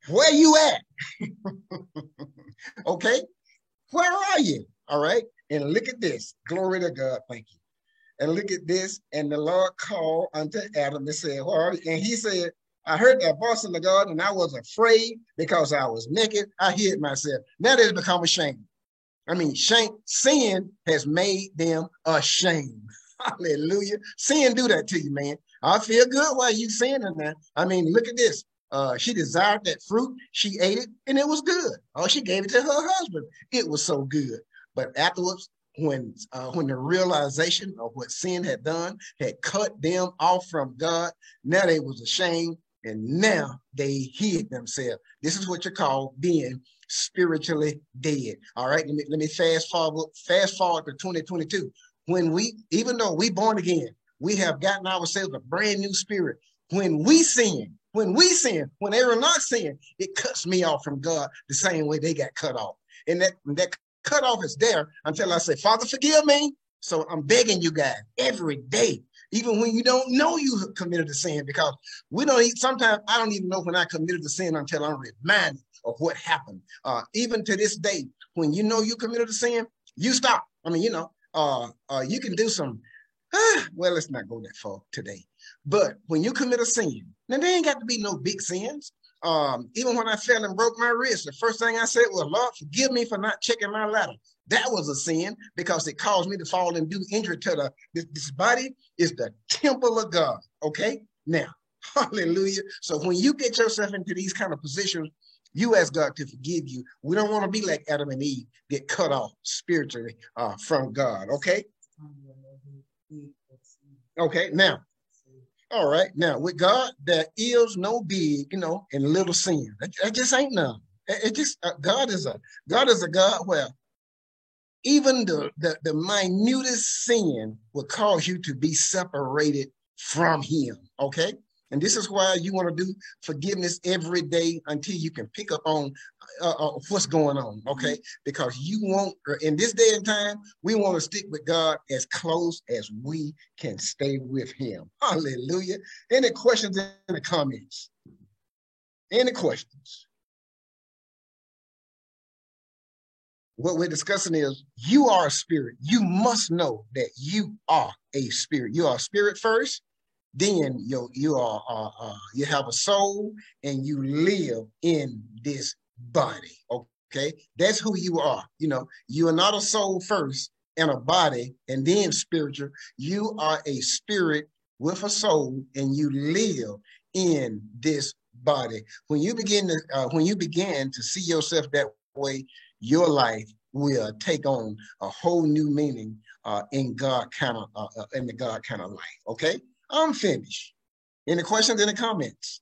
[0.10, 1.30] where you at?
[2.88, 3.22] okay,
[3.92, 4.66] where are you?
[4.88, 6.36] All right, and look at this.
[6.48, 7.20] Glory to God.
[7.30, 7.60] Thank you.
[8.20, 9.02] And look at this.
[9.14, 12.52] And the Lord called unto Adam and said, Where And he said,
[12.86, 16.50] I heard that voice in the garden, and I was afraid because I was naked.
[16.60, 17.42] I hid myself.
[17.60, 18.64] Now they become ashamed.
[19.28, 22.82] I mean, shame, sin has made them ashamed.
[23.20, 23.98] Hallelujah.
[24.18, 25.38] Sin do that to you, man.
[25.66, 27.36] I feel good while you saying that.
[27.56, 28.44] I mean, look at this.
[28.72, 30.16] Uh, she desired that fruit.
[30.32, 31.74] She ate it, and it was good.
[31.96, 33.26] Oh, she gave it to her husband.
[33.52, 34.40] It was so good.
[34.76, 40.10] But afterwards, when uh, when the realization of what sin had done had cut them
[40.20, 41.12] off from God,
[41.44, 45.02] now they was ashamed, and now they hid themselves.
[45.24, 48.36] This is what you call being spiritually dead.
[48.56, 51.72] All right, let me, let me fast forward fast forward to 2022.
[52.06, 53.90] When we, even though we born again,
[54.20, 56.38] we have gotten ourselves a brand new spirit.
[56.72, 60.84] When we sin, when we sin, when they were not sin, it cuts me off
[60.84, 62.76] from God the same way they got cut off.
[63.08, 66.54] And that, that cut off is there until I say, Father, forgive me.
[66.80, 69.02] So I'm begging you guys every day,
[69.32, 71.74] even when you don't know you committed a sin, because
[72.12, 75.64] we don't, sometimes I don't even know when I committed the sin until I'm reminded
[75.84, 76.62] of what happened.
[76.84, 78.06] Uh, even to this day,
[78.36, 80.46] when you know you committed a sin, you stop.
[80.64, 82.82] I mean, you know, uh, uh, you can do some
[83.76, 85.24] well, let's not go that far today.
[85.66, 88.92] But when you commit a sin, now they ain't got to be no big sins.
[89.24, 92.28] Um, even when I fell and broke my wrist, the first thing I said was,
[92.30, 94.14] Lord, forgive me for not checking my ladder.
[94.48, 97.72] That was a sin because it caused me to fall and do injury to the
[97.94, 100.38] this, this body is the temple of God.
[100.62, 101.02] Okay.
[101.26, 101.48] Now,
[101.96, 102.62] hallelujah.
[102.82, 105.10] So when you get yourself into these kind of positions,
[105.54, 106.84] you ask God to forgive you.
[107.02, 110.92] We don't want to be like Adam and Eve, get cut off spiritually uh, from
[110.92, 111.30] God.
[111.30, 111.64] Okay.
[114.20, 114.80] Okay, now,
[115.72, 119.76] all right, now with God, there is no big, you know, and little sin.
[119.80, 120.80] That, just ain't none.
[121.08, 123.68] It, it just uh, God is a God is a God where
[124.84, 130.78] even the, the the minutest sin will cause you to be separated from Him.
[131.00, 131.34] Okay,
[131.72, 135.52] and this is why you want to do forgiveness every day until you can pick
[135.52, 135.94] up on
[136.42, 137.98] uh, uh, what's going on, okay?
[138.24, 142.06] Because you want, in this day and time, we want to stick with God as
[142.06, 144.90] close as we can stay with Him.
[145.02, 145.78] Hallelujah.
[146.12, 147.90] Any questions in the comments?
[149.12, 150.08] Any questions?
[153.58, 155.78] What we're discussing is you are a spirit.
[155.80, 158.76] You must know that you are a spirit.
[158.76, 159.82] You are a spirit first,
[160.36, 163.34] then you you are uh, uh, you have a soul
[163.64, 165.76] and you live in this
[166.12, 166.58] body.
[166.70, 168.44] Okay, that's who you are.
[168.60, 172.70] You know, you are not a soul first and a body and then spiritual.
[172.98, 176.76] You are a spirit with a soul, and you live
[177.14, 178.14] in this
[178.44, 178.82] body.
[179.08, 182.46] When you begin to uh, when you begin to see yourself that way,
[182.82, 187.88] your life will take on a whole new meaning uh, in God kind of uh,
[187.98, 189.20] uh, in the God kind of life.
[189.28, 189.60] Okay,
[189.96, 190.74] I'm finished.
[191.28, 192.62] Any questions in the comments?